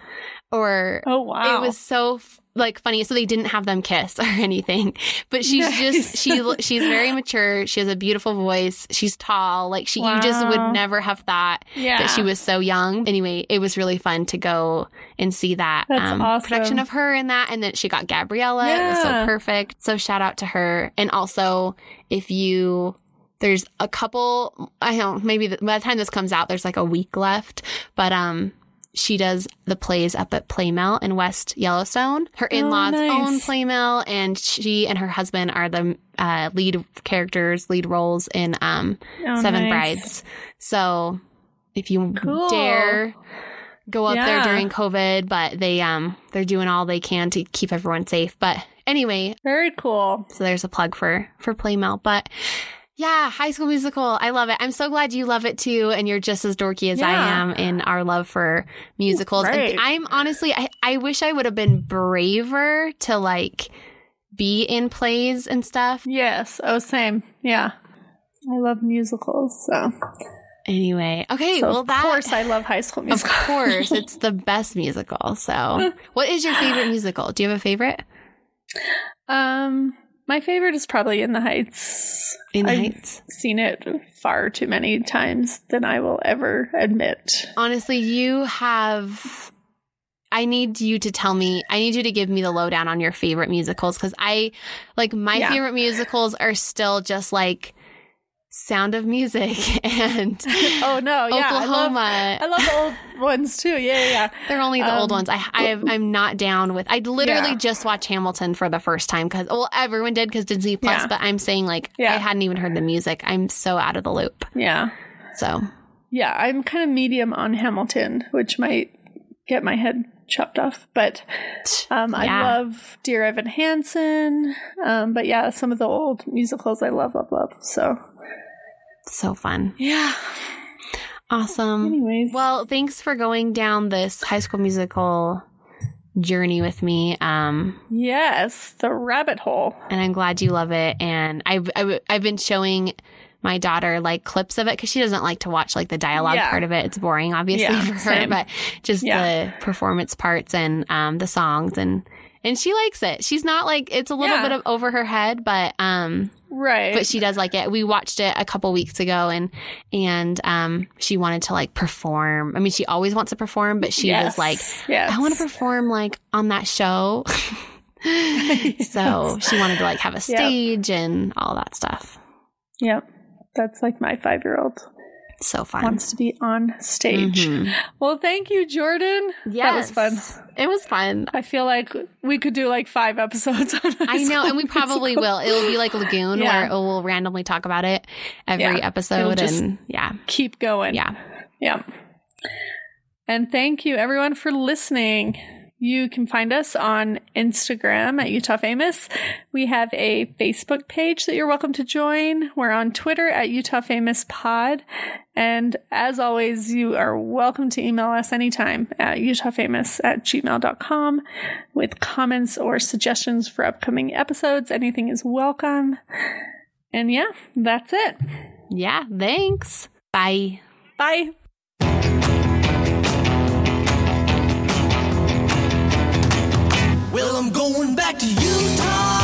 [0.52, 1.56] or oh wow.
[1.56, 2.20] it was so
[2.54, 4.92] like funny so they didn't have them kiss or anything
[5.30, 9.86] but she's just she she's very mature she has a beautiful voice she's tall like
[9.86, 11.98] she you just would never have thought yeah.
[11.98, 13.06] that she was so young.
[13.08, 14.88] Anyway, it was really fun to go
[15.18, 16.48] and see that That's um, awesome.
[16.48, 18.68] production of her in that, and then she got Gabriella.
[18.68, 19.82] It was so perfect.
[19.82, 20.92] So shout out to her.
[20.96, 21.76] And also,
[22.08, 22.94] if you
[23.40, 26.76] there's a couple, I don't maybe the, by the time this comes out, there's like
[26.76, 27.62] a week left,
[27.94, 28.52] but um.
[28.92, 32.26] She does the plays up at Playmill in West Yellowstone.
[32.36, 33.10] Her in-laws nice.
[33.10, 38.56] own Playmill, and she and her husband are the uh, lead characters, lead roles in
[38.60, 39.70] um, Oh, Seven nice.
[39.70, 40.24] Brides.
[40.58, 41.20] So
[41.74, 42.48] if you Cool.
[42.50, 43.14] dare
[43.88, 47.72] go up there during COVID, but they um they're doing all they can to keep
[47.72, 48.36] everyone safe.
[48.40, 50.26] But anyway, Very cool.
[50.30, 52.02] so there's a plug for for Playmill.
[52.02, 52.28] But
[53.00, 54.58] yeah, High School Musical, I love it.
[54.60, 57.52] I'm so glad you love it too, and you're just as dorky as I am
[57.52, 58.66] in our love for
[58.98, 59.46] musicals.
[59.46, 63.70] And I'm honestly, I, I wish I would have been braver to like
[64.36, 66.02] be in plays and stuff.
[66.04, 66.60] Yes.
[66.62, 67.22] Oh, same.
[67.42, 67.72] Yeah.
[68.52, 69.64] I love musicals.
[69.64, 69.92] So,
[70.66, 73.34] Anyway, okay, so well of that course I love High School Musical.
[73.34, 75.36] Of course, it's the best musical.
[75.36, 77.32] So, what is your favorite musical?
[77.32, 78.02] Do you have a favorite?
[79.26, 79.96] um,
[80.30, 82.38] my favorite is probably In the Heights.
[82.54, 83.20] In the I've Heights.
[83.28, 83.84] Seen it
[84.22, 87.46] far too many times than I will ever admit.
[87.56, 89.50] Honestly, you have.
[90.30, 91.64] I need you to tell me.
[91.68, 94.52] I need you to give me the lowdown on your favorite musicals because I,
[94.96, 95.48] like, my Yeah.
[95.48, 97.74] favorite musicals are still just like
[98.52, 100.44] Sound of Music and
[100.82, 102.38] Oh no, yeah, I love, Oklahoma.
[102.40, 103.78] I love the old ones too.
[103.78, 104.30] Yeah, yeah.
[104.48, 105.28] They're only the old Um, ones.
[105.28, 106.86] I, I I'm not down with.
[106.90, 107.54] I literally Yeah.
[107.54, 111.02] just watched Hamilton for the first time because well everyone did because Disney Plus.
[111.02, 111.06] Yeah.
[111.06, 112.12] But I'm saying like Yeah.
[112.14, 113.22] I hadn't even heard the music.
[113.24, 114.44] I'm so out of the loop.
[114.54, 114.90] yeah.
[115.36, 115.60] So
[116.10, 118.90] Yeah, I'm kind of medium on Hamilton, which might
[119.46, 120.88] get my head chopped off.
[120.92, 121.24] But
[121.88, 122.42] um, I Yeah.
[122.42, 124.56] love Dear Evan Hansen.
[124.84, 127.52] Um, but yeah, some of the old musicals I love, love, love.
[127.60, 127.96] So
[129.16, 129.74] so fun.
[129.78, 130.14] yeah.
[131.32, 131.86] Awesome.
[131.86, 135.42] Anyways, Well, thanks for going down this High School Musical
[136.18, 137.16] journey with me.
[137.20, 139.76] Um, yes, the rabbit hole.
[139.90, 140.96] and I'm glad you love it.
[141.00, 142.94] And I've I've, I've been showing
[143.42, 146.34] my daughter like clips of it because she doesn't like to watch like the dialogue
[146.34, 146.50] Yeah.
[146.50, 146.84] part of it.
[146.86, 147.98] It's boring, obviously, Yeah, for her.
[148.00, 148.28] same.
[148.30, 148.48] But
[148.82, 149.44] just Yeah.
[149.46, 152.02] the performance parts and um, the songs and
[152.44, 153.24] and she likes it.
[153.24, 154.42] She's not like it's a little Yeah.
[154.42, 156.94] bit of over her head, but um, Right.
[156.94, 157.70] but she does like it.
[157.70, 159.50] We watched it a couple weeks ago, and
[159.92, 162.56] and um, she wanted to like perform.
[162.56, 164.24] I mean, she always wants to perform, but she Yes.
[164.24, 165.12] was like, yes.
[165.12, 167.24] I want to perform like on that show.
[168.80, 172.18] so she wanted to like have a stage and all that stuff.
[172.80, 173.08] Yep.
[173.54, 174.78] That's like my five year old
[175.42, 175.82] So fun.
[175.82, 177.46] wants to be on stage.
[177.46, 177.72] Mhm.
[177.98, 179.32] Well, thank you, Jordan.
[179.46, 179.72] Yeah.
[179.72, 180.44] That was fun.
[180.56, 181.28] It was fun.
[181.32, 185.16] I feel like we could do like five episodes on I know, and we probably
[185.16, 185.38] will.
[185.38, 186.58] It'll be like Lagoon, Yeah.
[186.60, 188.06] where it will randomly talk about it
[188.46, 188.86] every Yeah.
[188.86, 190.94] Episode, and yeah, keep going.
[190.94, 191.12] yeah.
[191.60, 191.82] Yeah.
[193.26, 195.38] And thank you everyone for listening.
[195.82, 199.08] You can find us on Instagram at Utah Famous.
[199.50, 202.50] We have a Facebook page that you're welcome to join.
[202.54, 204.84] We're on Twitter at Utah Famous Pod.
[205.34, 211.22] And as always, you are welcome to email us anytime at utahfamous at gmail.com
[211.72, 214.70] with comments or suggestions for upcoming episodes.
[214.70, 215.96] Anything is welcome.
[216.92, 218.16] And yeah, that's it.
[218.70, 219.88] Yeah, thanks.
[220.12, 220.60] Bye.
[220.98, 221.30] Bye.
[227.12, 229.19] Well, I'm going back to Utah.